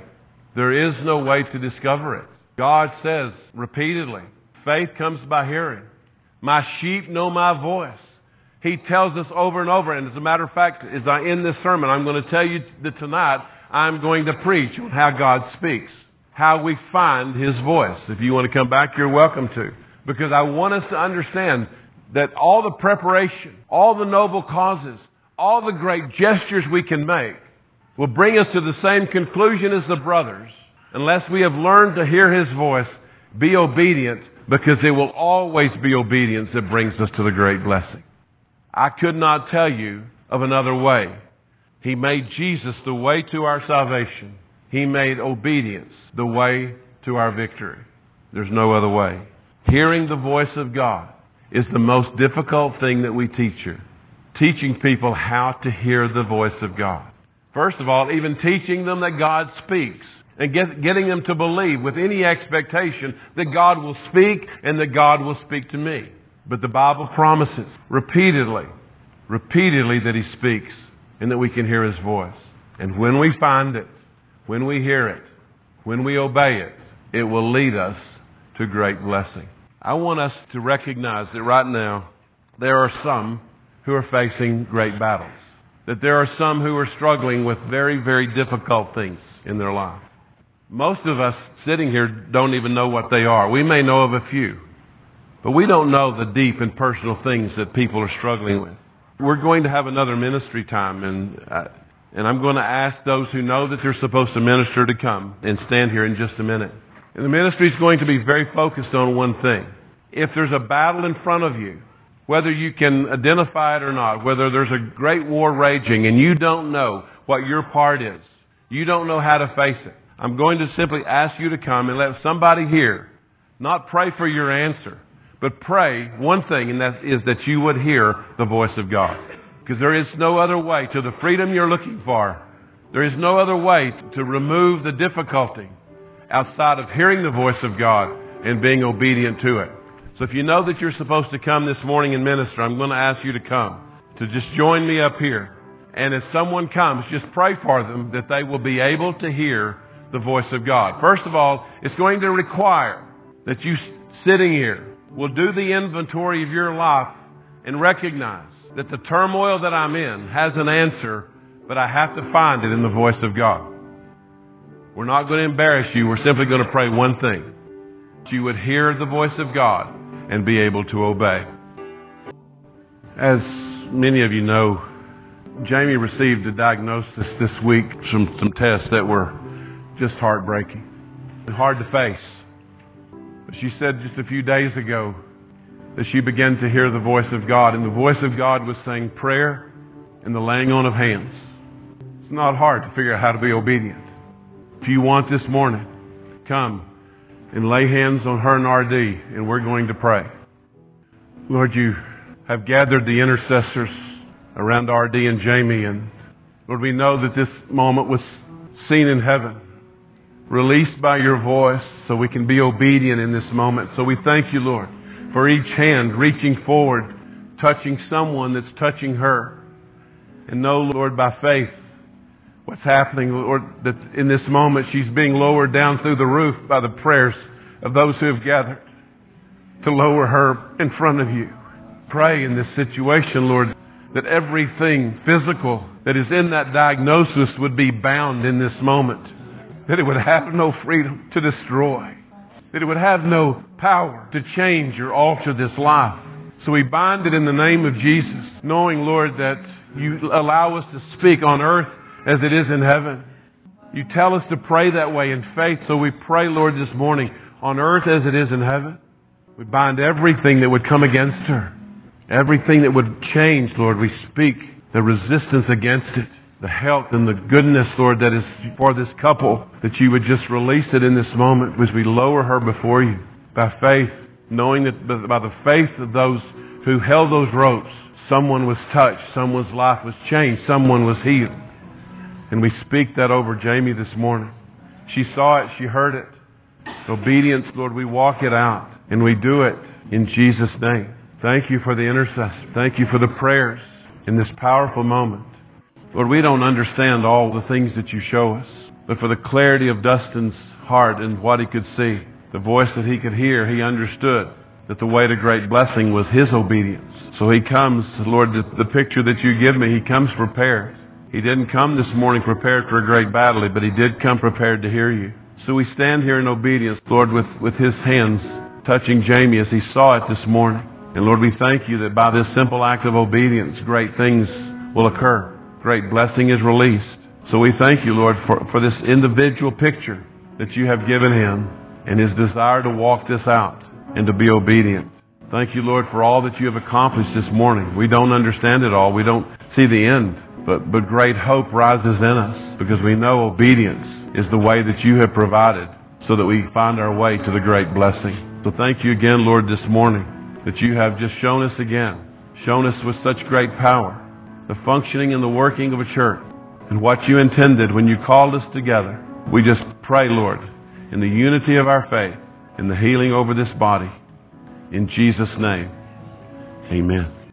There 0.55 0.73
is 0.73 0.95
no 1.05 1.25
way 1.25 1.43
to 1.43 1.59
discover 1.59 2.16
it. 2.16 2.26
God 2.57 2.93
says 3.02 3.33
repeatedly, 3.52 4.23
faith 4.64 4.90
comes 4.97 5.21
by 5.28 5.47
hearing. 5.47 5.83
My 6.40 6.66
sheep 6.81 7.09
know 7.09 7.31
my 7.31 7.61
voice. 7.61 7.99
He 8.62 8.76
tells 8.76 9.16
us 9.16 9.26
over 9.34 9.60
and 9.60 9.70
over, 9.70 9.92
and 9.92 10.10
as 10.10 10.16
a 10.16 10.20
matter 10.20 10.44
of 10.44 10.52
fact, 10.52 10.84
as 10.84 11.06
I 11.06 11.25
end 11.26 11.44
this 11.44 11.56
sermon, 11.62 11.90
I'm 11.90 12.04
going 12.04 12.22
to 12.22 12.30
tell 12.30 12.46
you 12.46 12.64
that 12.82 12.98
tonight 12.98 13.46
I'm 13.70 14.00
going 14.00 14.25
to 14.26 14.34
preach 14.42 14.78
on 14.78 14.90
how 14.90 15.10
God 15.10 15.42
speaks 15.56 15.90
how 16.36 16.62
we 16.62 16.76
find 16.92 17.34
His 17.34 17.58
voice. 17.64 17.98
If 18.10 18.20
you 18.20 18.34
want 18.34 18.46
to 18.46 18.52
come 18.52 18.68
back, 18.68 18.92
you're 18.98 19.08
welcome 19.08 19.48
to. 19.54 19.70
Because 20.06 20.32
I 20.32 20.42
want 20.42 20.75
us 20.75 20.84
to 20.90 20.96
understand 20.96 21.66
that 22.12 22.34
all 22.34 22.62
the 22.62 22.72
preparation, 22.72 23.56
all 23.70 23.94
the 23.94 24.04
noble 24.04 24.42
causes, 24.42 24.98
all 25.38 25.64
the 25.64 25.72
great 25.72 26.10
gestures 26.10 26.64
we 26.70 26.82
can 26.82 27.06
make 27.06 27.36
will 27.96 28.06
bring 28.06 28.38
us 28.38 28.46
to 28.52 28.60
the 28.60 28.75
same 28.82 29.06
conclusion 29.06 29.72
as 29.72 29.82
the 29.88 29.96
brothers 29.96 30.52
unless 30.92 31.28
we 31.30 31.40
have 31.40 31.54
learned 31.54 31.96
to 31.96 32.04
hear 32.04 32.30
His 32.30 32.54
voice, 32.54 32.86
be 33.38 33.56
obedient, 33.56 34.20
because 34.46 34.76
it 34.84 34.90
will 34.90 35.10
always 35.10 35.70
be 35.82 35.94
obedience 35.94 36.50
that 36.52 36.68
brings 36.68 37.00
us 37.00 37.08
to 37.16 37.22
the 37.22 37.32
great 37.32 37.64
blessing. 37.64 38.02
I 38.76 38.90
could 38.90 39.16
not 39.16 39.49
tell 39.49 39.73
you 39.73 40.04
of 40.28 40.42
another 40.42 40.75
way. 40.75 41.16
He 41.80 41.95
made 41.95 42.28
Jesus 42.37 42.75
the 42.85 42.95
way 42.95 43.23
to 43.23 43.45
our 43.45 43.62
salvation. 43.66 44.37
He 44.71 44.85
made 44.85 45.18
obedience 45.18 45.92
the 46.14 46.26
way 46.26 46.75
to 47.06 47.16
our 47.16 47.33
victory. 47.33 47.78
There's 48.33 48.50
no 48.50 48.73
other 48.73 48.88
way. 48.88 49.23
Hearing 49.68 50.09
the 50.09 50.16
voice 50.16 50.54
of 50.56 50.75
God 50.75 51.09
is 51.50 51.64
the 51.73 51.78
most 51.78 52.16
difficult 52.18 52.78
thing 52.78 53.02
that 53.02 53.14
we 53.14 53.28
teach 53.28 53.64
you. 53.64 53.78
Teaching 54.38 54.78
people 54.80 55.14
how 55.14 55.52
to 55.62 55.71
hear 55.71 56.06
the 56.09 56.25
voice 56.25 56.61
of 56.61 56.76
God. 56.76 57.11
First 57.54 57.78
of 57.78 57.88
all, 57.88 58.12
even 58.12 58.37
teaching 58.37 58.85
them 58.85 59.00
that 59.00 59.18
God 59.18 59.50
speaks 59.64 60.04
and 60.38 60.52
get, 60.52 60.83
getting 60.83 61.09
them 61.09 61.23
to 61.25 61.35
believe 61.35 61.80
with 61.80 61.97
any 61.97 62.25
expectation 62.25 63.18
that 63.37 63.47
God 63.47 63.78
will 63.78 63.97
speak 64.11 64.47
and 64.62 64.78
that 64.78 64.88
God 64.88 65.23
will 65.23 65.38
speak 65.47 65.71
to 65.71 65.78
me. 65.78 66.11
But 66.48 66.60
the 66.60 66.68
Bible 66.68 67.08
promises 67.14 67.66
repeatedly, 67.88 68.66
repeatedly 69.28 70.00
that 70.00 70.14
He 70.14 70.22
speaks 70.38 70.72
and 71.20 71.30
that 71.30 71.38
we 71.38 71.48
can 71.48 71.66
hear 71.66 71.84
His 71.84 71.98
voice. 72.04 72.36
And 72.78 72.98
when 72.98 73.18
we 73.18 73.36
find 73.38 73.74
it, 73.76 73.86
when 74.46 74.66
we 74.66 74.82
hear 74.82 75.08
it, 75.08 75.22
when 75.84 76.04
we 76.04 76.18
obey 76.18 76.60
it, 76.60 76.74
it 77.12 77.24
will 77.24 77.50
lead 77.50 77.74
us 77.74 77.96
to 78.58 78.66
great 78.66 79.00
blessing. 79.02 79.48
I 79.80 79.94
want 79.94 80.20
us 80.20 80.32
to 80.52 80.60
recognize 80.60 81.28
that 81.32 81.42
right 81.42 81.66
now 81.66 82.10
there 82.58 82.78
are 82.78 82.92
some 83.04 83.40
who 83.84 83.94
are 83.94 84.06
facing 84.10 84.64
great 84.64 84.98
battles. 84.98 85.30
That 85.86 86.02
there 86.02 86.16
are 86.16 86.28
some 86.38 86.60
who 86.60 86.76
are 86.76 86.88
struggling 86.96 87.44
with 87.44 87.58
very, 87.70 87.98
very 87.98 88.26
difficult 88.34 88.94
things 88.94 89.20
in 89.44 89.58
their 89.58 89.72
life. 89.72 90.02
Most 90.68 91.00
of 91.04 91.20
us 91.20 91.36
sitting 91.64 91.92
here 91.92 92.08
don't 92.08 92.54
even 92.54 92.74
know 92.74 92.88
what 92.88 93.10
they 93.10 93.24
are. 93.24 93.48
We 93.48 93.62
may 93.62 93.82
know 93.82 94.02
of 94.02 94.12
a 94.12 94.26
few, 94.28 94.58
but 95.46 95.52
we 95.52 95.64
don't 95.64 95.92
know 95.92 96.18
the 96.18 96.32
deep 96.32 96.60
and 96.60 96.74
personal 96.74 97.16
things 97.22 97.52
that 97.56 97.72
people 97.72 98.00
are 98.00 98.10
struggling 98.18 98.62
with. 98.62 98.72
We're 99.20 99.40
going 99.40 99.62
to 99.62 99.68
have 99.68 99.86
another 99.86 100.16
ministry 100.16 100.64
time, 100.64 101.04
and 101.04 101.40
uh, 101.48 101.68
and 102.12 102.26
I'm 102.26 102.42
going 102.42 102.56
to 102.56 102.64
ask 102.64 102.96
those 103.04 103.28
who 103.30 103.42
know 103.42 103.68
that 103.68 103.78
they're 103.80 103.94
supposed 104.00 104.34
to 104.34 104.40
minister 104.40 104.84
to 104.84 104.94
come 104.96 105.36
and 105.44 105.56
stand 105.68 105.92
here 105.92 106.04
in 106.04 106.16
just 106.16 106.34
a 106.40 106.42
minute. 106.42 106.72
And 107.14 107.24
the 107.24 107.28
ministry 107.28 107.68
is 107.68 107.78
going 107.78 108.00
to 108.00 108.06
be 108.06 108.18
very 108.18 108.52
focused 108.56 108.92
on 108.92 109.14
one 109.14 109.40
thing. 109.40 109.64
If 110.10 110.30
there's 110.34 110.50
a 110.50 110.58
battle 110.58 111.04
in 111.04 111.14
front 111.22 111.44
of 111.44 111.54
you, 111.60 111.80
whether 112.26 112.50
you 112.50 112.72
can 112.72 113.08
identify 113.08 113.76
it 113.76 113.84
or 113.84 113.92
not, 113.92 114.24
whether 114.24 114.50
there's 114.50 114.72
a 114.72 114.96
great 114.96 115.24
war 115.28 115.52
raging 115.52 116.08
and 116.08 116.18
you 116.18 116.34
don't 116.34 116.72
know 116.72 117.04
what 117.26 117.46
your 117.46 117.62
part 117.62 118.02
is, 118.02 118.20
you 118.68 118.84
don't 118.84 119.06
know 119.06 119.20
how 119.20 119.38
to 119.38 119.46
face 119.54 119.78
it, 119.86 119.94
I'm 120.18 120.36
going 120.36 120.58
to 120.58 120.68
simply 120.74 121.04
ask 121.06 121.38
you 121.38 121.50
to 121.50 121.58
come 121.58 121.88
and 121.88 121.96
let 121.96 122.20
somebody 122.20 122.66
here 122.66 123.12
not 123.60 123.86
pray 123.86 124.10
for 124.18 124.26
your 124.26 124.50
answer, 124.50 124.98
but 125.40 125.61
pray 125.61 126.07
one 126.19 126.43
thing, 126.49 126.71
and 126.71 126.81
that 126.81 127.05
is 127.05 127.21
that 127.26 127.47
you 127.47 127.61
would 127.61 127.81
hear 127.81 128.14
the 128.38 128.45
voice 128.45 128.76
of 128.76 128.90
God. 128.90 129.19
Because 129.61 129.78
there 129.81 129.95
is 129.95 130.07
no 130.16 130.38
other 130.38 130.59
way 130.59 130.87
to 130.93 131.02
the 131.02 131.12
freedom 131.21 131.52
you're 131.52 131.69
looking 131.69 132.00
for. 132.05 132.40
There 132.93 133.02
is 133.02 133.12
no 133.16 133.38
other 133.38 133.57
way 133.57 133.93
to 134.14 134.25
remove 134.25 134.85
the 134.85 134.93
difficulty 134.93 135.69
outside 136.31 136.78
of 136.78 136.90
hearing 136.90 137.23
the 137.23 137.31
voice 137.31 137.59
of 137.62 137.78
God 137.78 138.16
and 138.45 138.62
being 138.62 138.83
obedient 138.83 139.40
to 139.43 139.59
it. 139.59 139.71
So 140.19 140.25
if 140.25 140.33
you 140.33 140.43
know 140.43 140.64
that 140.64 140.81
you're 140.81 140.93
supposed 140.97 141.31
to 141.33 141.38
come 141.38 141.66
this 141.66 141.76
morning 141.85 142.14
and 142.14 142.25
minister, 142.25 142.62
I'm 142.62 142.78
going 142.78 142.90
to 142.90 142.97
ask 142.97 143.25
you 143.25 143.33
to 143.33 143.40
come, 143.40 143.81
to 144.19 144.26
just 144.28 144.47
join 144.57 144.87
me 144.87 145.00
up 145.00 145.16
here. 145.19 145.55
And 145.95 146.14
as 146.14 146.23
someone 146.33 146.69
comes, 146.69 147.05
just 147.11 147.26
pray 147.33 147.55
for 147.62 147.83
them 147.83 148.11
that 148.14 148.28
they 148.28 148.43
will 148.43 148.59
be 148.59 148.81
able 148.81 149.12
to 149.14 149.31
hear 149.31 149.78
the 150.12 150.19
voice 150.19 150.47
of 150.52 150.64
God. 150.64 151.00
First 151.00 151.23
of 151.26 151.35
all, 151.35 151.66
it's 151.83 151.95
going 151.97 152.21
to 152.21 152.31
require 152.31 153.05
that 153.45 153.62
you 153.64 153.76
sitting 154.25 154.52
here 154.52 154.95
will 155.16 155.28
do 155.28 155.52
the 155.52 155.73
inventory 155.73 156.42
of 156.42 156.50
your 156.50 156.75
life 156.75 157.14
and 157.64 157.80
recognize 157.80 158.52
that 158.76 158.90
the 158.90 158.99
turmoil 158.99 159.58
that 159.61 159.73
I'm 159.73 159.96
in 159.96 160.28
has 160.28 160.52
an 160.56 160.68
answer, 160.68 161.30
but 161.66 161.78
I 161.78 161.88
have 161.88 162.14
to 162.16 162.32
find 162.32 162.64
it 162.64 162.70
in 162.70 162.82
the 162.82 162.90
voice 162.90 163.16
of 163.23 163.35
God. 163.35 163.73
We're 164.94 165.07
not 165.07 165.24
going 165.24 165.38
to 165.38 165.44
embarrass 165.44 165.94
you. 165.94 166.07
We're 166.07 166.22
simply 166.24 166.44
going 166.44 166.62
to 166.62 166.70
pray 166.70 166.88
one 166.88 167.18
thing. 167.20 167.52
That 168.22 168.33
you 168.33 168.42
would 168.44 168.59
hear 168.59 168.96
the 168.96 169.07
voice 169.07 169.33
of 169.38 169.55
God 169.55 169.94
and 170.31 170.44
be 170.44 170.59
able 170.59 170.85
to 170.85 171.05
obey. 171.05 171.44
As 173.18 173.40
many 173.92 174.22
of 174.22 174.33
you 174.33 174.42
know, 174.42 174.83
Jamie 175.62 175.96
received 175.96 176.46
a 176.46 176.52
diagnosis 176.52 177.26
this 177.40 177.50
week, 177.64 177.87
from 178.11 178.37
some 178.38 178.52
tests 178.57 178.88
that 178.90 179.07
were 179.07 179.33
just 179.98 180.14
heartbreaking 180.16 180.85
and 181.46 181.57
hard 181.57 181.79
to 181.79 181.90
face. 181.90 182.20
She 183.61 183.73
said 183.79 184.01
just 184.03 184.19
a 184.19 184.25
few 184.25 184.42
days 184.42 184.77
ago 184.77 185.14
that 185.97 186.05
she 186.12 186.21
began 186.21 186.57
to 186.59 186.69
hear 186.69 186.90
the 186.90 186.99
voice 186.99 187.27
of 187.33 187.49
God, 187.49 187.75
and 187.75 187.85
the 187.85 187.90
voice 187.90 188.19
of 188.23 188.37
God 188.37 188.66
was 188.66 188.77
saying 188.85 189.11
prayer 189.11 189.73
and 190.25 190.35
the 190.35 190.40
laying 190.40 190.71
on 190.71 190.85
of 190.85 190.92
hands. 190.92 191.35
It's 192.23 192.33
not 192.33 192.57
hard 192.57 192.83
to 192.83 192.88
figure 192.90 193.14
out 193.14 193.21
how 193.21 193.33
to 193.33 193.38
be 193.38 193.53
obedient. 193.53 194.05
If 194.83 194.88
you 194.88 195.01
want 195.01 195.31
this 195.31 195.40
morning, 195.49 195.87
come 196.47 196.90
and 197.53 197.71
lay 197.71 197.88
hands 197.88 198.27
on 198.27 198.40
her 198.40 198.57
and 198.57 198.66
RD, 198.66 199.37
and 199.37 199.49
we're 199.49 199.61
going 199.61 199.87
to 199.87 199.95
pray. 199.95 200.27
Lord, 201.49 201.75
you 201.75 201.95
have 202.49 202.66
gathered 202.66 203.07
the 203.07 203.21
intercessors 203.21 203.90
around 204.55 204.90
RD 204.90 205.14
and 205.14 205.40
Jamie, 205.40 205.85
and 205.85 206.11
Lord, 206.69 206.81
we 206.83 206.92
know 206.92 207.23
that 207.23 207.35
this 207.35 207.49
moment 207.71 208.09
was 208.09 208.21
seen 208.88 209.07
in 209.07 209.21
heaven, 209.21 209.61
released 210.48 211.00
by 211.00 211.16
your 211.16 211.42
voice, 211.42 211.82
so 212.06 212.16
we 212.16 212.28
can 212.28 212.46
be 212.46 212.61
obedient 212.61 213.20
in 213.20 213.32
this 213.32 213.44
moment. 213.52 213.90
So 213.96 214.04
we 214.04 214.16
thank 214.24 214.52
you, 214.52 214.61
Lord, 214.61 214.88
for 215.32 215.48
each 215.48 215.66
hand 215.76 216.16
reaching 216.16 216.62
forward, 216.64 217.14
touching 217.61 217.98
someone 218.09 218.54
that's 218.54 218.78
touching 218.78 219.16
her. 219.16 219.62
And 220.48 220.62
know, 220.62 220.82
Lord, 220.82 221.16
by 221.16 221.37
faith, 221.40 221.68
what's 222.64 222.82
happening, 222.82 223.32
Lord, 223.32 223.62
that 223.85 223.96
in 224.16 224.28
this 224.28 224.42
moment 224.48 224.87
she's 224.92 225.09
being 225.14 225.35
lowered 225.35 225.72
down 225.72 225.98
through 226.02 226.16
the 226.16 226.26
roof 226.26 226.56
by 226.68 226.80
the 226.80 226.88
prayers 226.88 227.35
of 227.82 227.94
those 227.94 228.14
who 228.20 228.32
have 228.32 228.44
gathered 228.44 228.80
to 229.85 229.90
lower 229.90 230.26
her 230.26 230.76
in 230.80 230.90
front 230.96 231.20
of 231.20 231.28
you. 231.30 231.50
Pray 232.09 232.44
in 232.44 232.56
this 232.56 232.66
situation, 232.76 233.48
Lord, 233.48 233.74
that 234.14 234.26
everything 234.26 235.20
physical 235.26 235.85
that 236.04 236.16
is 236.16 236.26
in 236.30 236.50
that 236.50 236.72
diagnosis 236.72 237.50
would 237.59 237.76
be 237.76 237.90
bound 237.90 238.44
in 238.46 238.59
this 238.59 238.72
moment. 238.80 239.26
That 239.88 239.99
it 239.99 240.03
would 240.03 240.16
have 240.16 240.53
no 240.55 240.72
freedom 240.85 241.31
to 241.33 241.40
destroy. 241.40 242.14
That 242.72 242.83
it 242.83 242.85
would 242.85 242.96
have 242.96 243.25
no 243.25 243.62
power 243.79 244.29
to 244.33 244.42
change 244.55 244.99
or 244.99 245.12
alter 245.12 245.53
this 245.55 245.77
life. 245.79 246.18
So 246.64 246.72
we 246.72 246.83
bind 246.83 247.27
it 247.27 247.35
in 247.35 247.44
the 247.44 247.53
name 247.53 247.85
of 247.85 247.94
Jesus, 247.94 248.51
knowing, 248.62 249.01
Lord, 249.01 249.38
that 249.38 249.57
you 249.96 250.18
allow 250.33 250.77
us 250.77 250.85
to 250.92 251.03
speak 251.18 251.42
on 251.42 251.62
earth 251.62 251.88
as 252.27 252.38
it 252.42 252.53
is 252.53 252.66
in 252.66 252.83
heaven. 252.83 253.25
You 253.94 254.05
tell 254.12 254.35
us 254.35 254.42
to 254.51 254.57
pray 254.57 254.90
that 254.90 255.14
way 255.14 255.31
in 255.31 255.44
faith, 255.55 255.79
so 255.87 255.96
we 255.96 256.11
pray, 256.11 256.49
Lord, 256.49 256.75
this 256.75 256.94
morning, 256.94 257.31
on 257.62 257.79
earth 257.79 258.07
as 258.07 258.27
it 258.27 258.35
is 258.35 258.49
in 258.51 258.61
heaven. 258.61 258.99
We 259.57 259.64
bind 259.64 260.01
everything 260.01 260.61
that 260.61 260.68
would 260.68 260.87
come 260.87 261.03
against 261.03 261.46
her. 261.49 261.72
Everything 262.29 262.83
that 262.83 262.92
would 262.92 263.22
change, 263.35 263.70
Lord, 263.79 263.99
we 263.99 264.11
speak 264.31 264.57
the 264.92 265.01
resistance 265.01 265.66
against 265.68 266.16
it. 266.16 266.29
The 266.66 266.72
health 266.72 267.07
and 267.12 267.29
the 267.29 267.33
goodness, 267.33 267.87
Lord, 267.96 268.18
that 268.18 268.33
is 268.33 268.42
for 268.76 268.92
this 268.92 269.07
couple, 269.22 269.64
that 269.85 270.00
you 270.00 270.11
would 270.11 270.24
just 270.24 270.50
release 270.50 270.87
it 270.92 271.05
in 271.05 271.14
this 271.14 271.33
moment 271.37 271.81
as 271.81 271.94
we 271.94 272.02
lower 272.02 272.42
her 272.42 272.59
before 272.59 273.05
you 273.05 273.20
by 273.55 273.72
faith, 273.81 274.11
knowing 274.50 274.83
that 274.83 275.07
by 275.29 275.38
the 275.38 275.52
faith 275.64 275.90
of 276.00 276.12
those 276.12 276.40
who 276.85 276.98
held 276.98 277.31
those 277.31 277.55
ropes, 277.55 277.92
someone 278.29 278.66
was 278.66 278.79
touched, 278.92 279.22
someone's 279.33 279.72
life 279.72 280.05
was 280.05 280.14
changed, 280.29 280.61
someone 280.66 281.07
was 281.07 281.16
healed. 281.22 281.55
And 282.50 282.61
we 282.61 282.72
speak 282.85 283.14
that 283.14 283.31
over 283.31 283.55
Jamie 283.55 283.92
this 283.92 284.16
morning. 284.16 284.52
She 285.14 285.22
saw 285.37 285.59
it, 285.59 285.70
she 285.79 285.85
heard 285.85 286.16
it. 286.16 286.26
Obedience, 287.09 287.66
Lord, 287.76 287.94
we 287.94 288.05
walk 288.05 288.42
it 288.42 288.52
out 288.52 288.90
and 289.09 289.22
we 289.22 289.37
do 289.37 289.62
it 289.62 289.76
in 290.11 290.26
Jesus' 290.26 290.74
name. 290.81 291.14
Thank 291.40 291.70
you 291.70 291.79
for 291.85 291.94
the 291.94 292.02
intercessor. 292.02 292.72
Thank 292.74 292.98
you 292.98 293.07
for 293.07 293.20
the 293.20 293.29
prayers 293.29 293.79
in 294.26 294.37
this 294.37 294.48
powerful 294.57 295.05
moment. 295.05 295.44
Lord, 296.16 296.31
we 296.31 296.40
don't 296.40 296.62
understand 296.62 297.26
all 297.26 297.52
the 297.52 297.68
things 297.68 297.92
that 297.94 298.09
you 298.09 298.22
show 298.31 298.55
us, 298.55 298.66
but 299.07 299.18
for 299.18 299.29
the 299.29 299.37
clarity 299.37 299.88
of 299.88 300.02
Dustin's 300.02 300.55
heart 300.88 301.20
and 301.20 301.42
what 301.42 301.61
he 301.61 301.66
could 301.66 301.85
see, 301.94 302.22
the 302.55 302.59
voice 302.59 302.88
that 302.96 303.05
he 303.05 303.18
could 303.18 303.35
hear, 303.35 303.68
he 303.68 303.83
understood 303.83 304.48
that 304.88 304.98
the 304.98 305.05
way 305.05 305.26
to 305.26 305.37
great 305.37 305.68
blessing 305.68 306.14
was 306.14 306.24
his 306.33 306.48
obedience. 306.55 307.05
So 307.38 307.50
he 307.50 307.61
comes, 307.61 308.07
Lord, 308.26 308.48
the, 308.55 308.64
the 308.79 308.88
picture 308.88 309.22
that 309.24 309.40
you 309.44 309.61
give 309.61 309.76
me, 309.76 309.92
he 309.92 310.00
comes 310.00 310.31
prepared. 310.38 310.96
He 311.33 311.42
didn't 311.42 311.68
come 311.68 311.98
this 311.98 312.09
morning 312.14 312.40
prepared 312.40 312.88
for 312.88 312.96
a 312.96 313.05
great 313.05 313.31
battle, 313.31 313.68
but 313.68 313.83
he 313.83 313.90
did 313.90 314.18
come 314.18 314.38
prepared 314.38 314.81
to 314.85 314.90
hear 314.90 315.12
you. 315.12 315.35
So 315.66 315.74
we 315.74 315.85
stand 315.92 316.22
here 316.22 316.40
in 316.40 316.48
obedience, 316.48 316.98
Lord, 317.11 317.31
with, 317.31 317.61
with 317.61 317.74
his 317.74 317.92
hands 318.07 318.40
touching 318.87 319.22
Jamie 319.29 319.59
as 319.59 319.68
he 319.68 319.81
saw 319.92 320.16
it 320.16 320.22
this 320.31 320.46
morning. 320.48 320.81
And 321.14 321.26
Lord, 321.26 321.40
we 321.40 321.52
thank 321.59 321.90
you 321.90 321.98
that 321.98 322.14
by 322.14 322.31
this 322.31 322.46
simple 322.57 322.83
act 322.83 323.05
of 323.05 323.14
obedience, 323.14 323.76
great 323.85 324.16
things 324.16 324.48
will 324.94 325.09
occur. 325.09 325.56
Great 325.87 326.11
blessing 326.11 326.51
is 326.51 326.61
released. 326.62 327.07
So 327.53 327.61
we 327.61 327.70
thank 327.79 328.05
you, 328.05 328.12
Lord, 328.12 328.35
for, 328.44 328.59
for 328.72 328.81
this 328.81 328.99
individual 329.07 329.70
picture 329.70 330.20
that 330.59 330.72
you 330.72 330.87
have 330.87 331.07
given 331.07 331.31
him 331.31 331.70
and 332.09 332.18
his 332.18 332.35
desire 332.35 332.83
to 332.83 332.90
walk 332.90 333.29
this 333.29 333.46
out 333.46 333.81
and 334.16 334.27
to 334.27 334.33
be 334.33 334.51
obedient. 334.51 335.07
Thank 335.53 335.77
you, 335.77 335.83
Lord, 335.83 336.07
for 336.11 336.25
all 336.25 336.42
that 336.42 336.59
you 336.59 336.66
have 336.66 336.75
accomplished 336.75 337.31
this 337.37 337.46
morning. 337.53 337.94
We 337.94 338.09
don't 338.09 338.33
understand 338.33 338.83
it 338.83 338.92
all. 338.92 339.12
We 339.12 339.22
don't 339.22 339.46
see 339.79 339.87
the 339.87 340.05
end, 340.05 340.66
but, 340.66 340.90
but 340.90 341.07
great 341.07 341.37
hope 341.37 341.72
rises 341.72 342.18
in 342.18 342.35
us 342.35 342.81
because 342.81 343.01
we 343.05 343.14
know 343.14 343.46
obedience 343.46 344.35
is 344.35 344.51
the 344.51 344.59
way 344.59 344.83
that 344.83 345.05
you 345.05 345.22
have 345.22 345.33
provided 345.35 345.88
so 346.27 346.35
that 346.35 346.46
we 346.46 346.66
find 346.75 346.99
our 346.99 347.16
way 347.16 347.37
to 347.37 347.53
the 347.53 347.62
great 347.62 347.94
blessing. 347.94 348.61
So 348.64 348.72
thank 348.77 349.05
you 349.05 349.12
again, 349.12 349.46
Lord, 349.46 349.68
this 349.68 349.87
morning 349.88 350.27
that 350.66 350.79
you 350.79 350.96
have 350.96 351.16
just 351.20 351.38
shown 351.40 351.62
us 351.62 351.79
again, 351.79 352.27
shown 352.64 352.87
us 352.87 353.05
with 353.05 353.14
such 353.22 353.38
great 353.46 353.70
power, 353.79 354.25
the 354.68 354.76
functioning 354.85 355.33
and 355.33 355.42
the 355.42 355.48
working 355.48 355.92
of 355.92 356.00
a 356.00 356.14
church 356.14 356.40
and 356.90 357.00
what 357.00 357.29
you 357.29 357.38
intended 357.38 357.92
when 357.92 358.09
you 358.09 358.16
called 358.26 358.55
us 358.55 358.64
together. 358.72 359.22
We 359.52 359.62
just 359.62 359.83
pray, 360.02 360.29
Lord, 360.29 360.61
in 361.12 361.20
the 361.20 361.29
unity 361.29 361.76
of 361.76 361.87
our 361.87 362.07
faith, 362.11 362.38
in 362.79 362.88
the 362.88 362.96
healing 362.96 363.33
over 363.33 363.55
this 363.55 363.72
body. 363.79 364.11
In 364.92 365.09
Jesus' 365.09 365.48
name, 365.59 365.90
amen. 366.90 367.45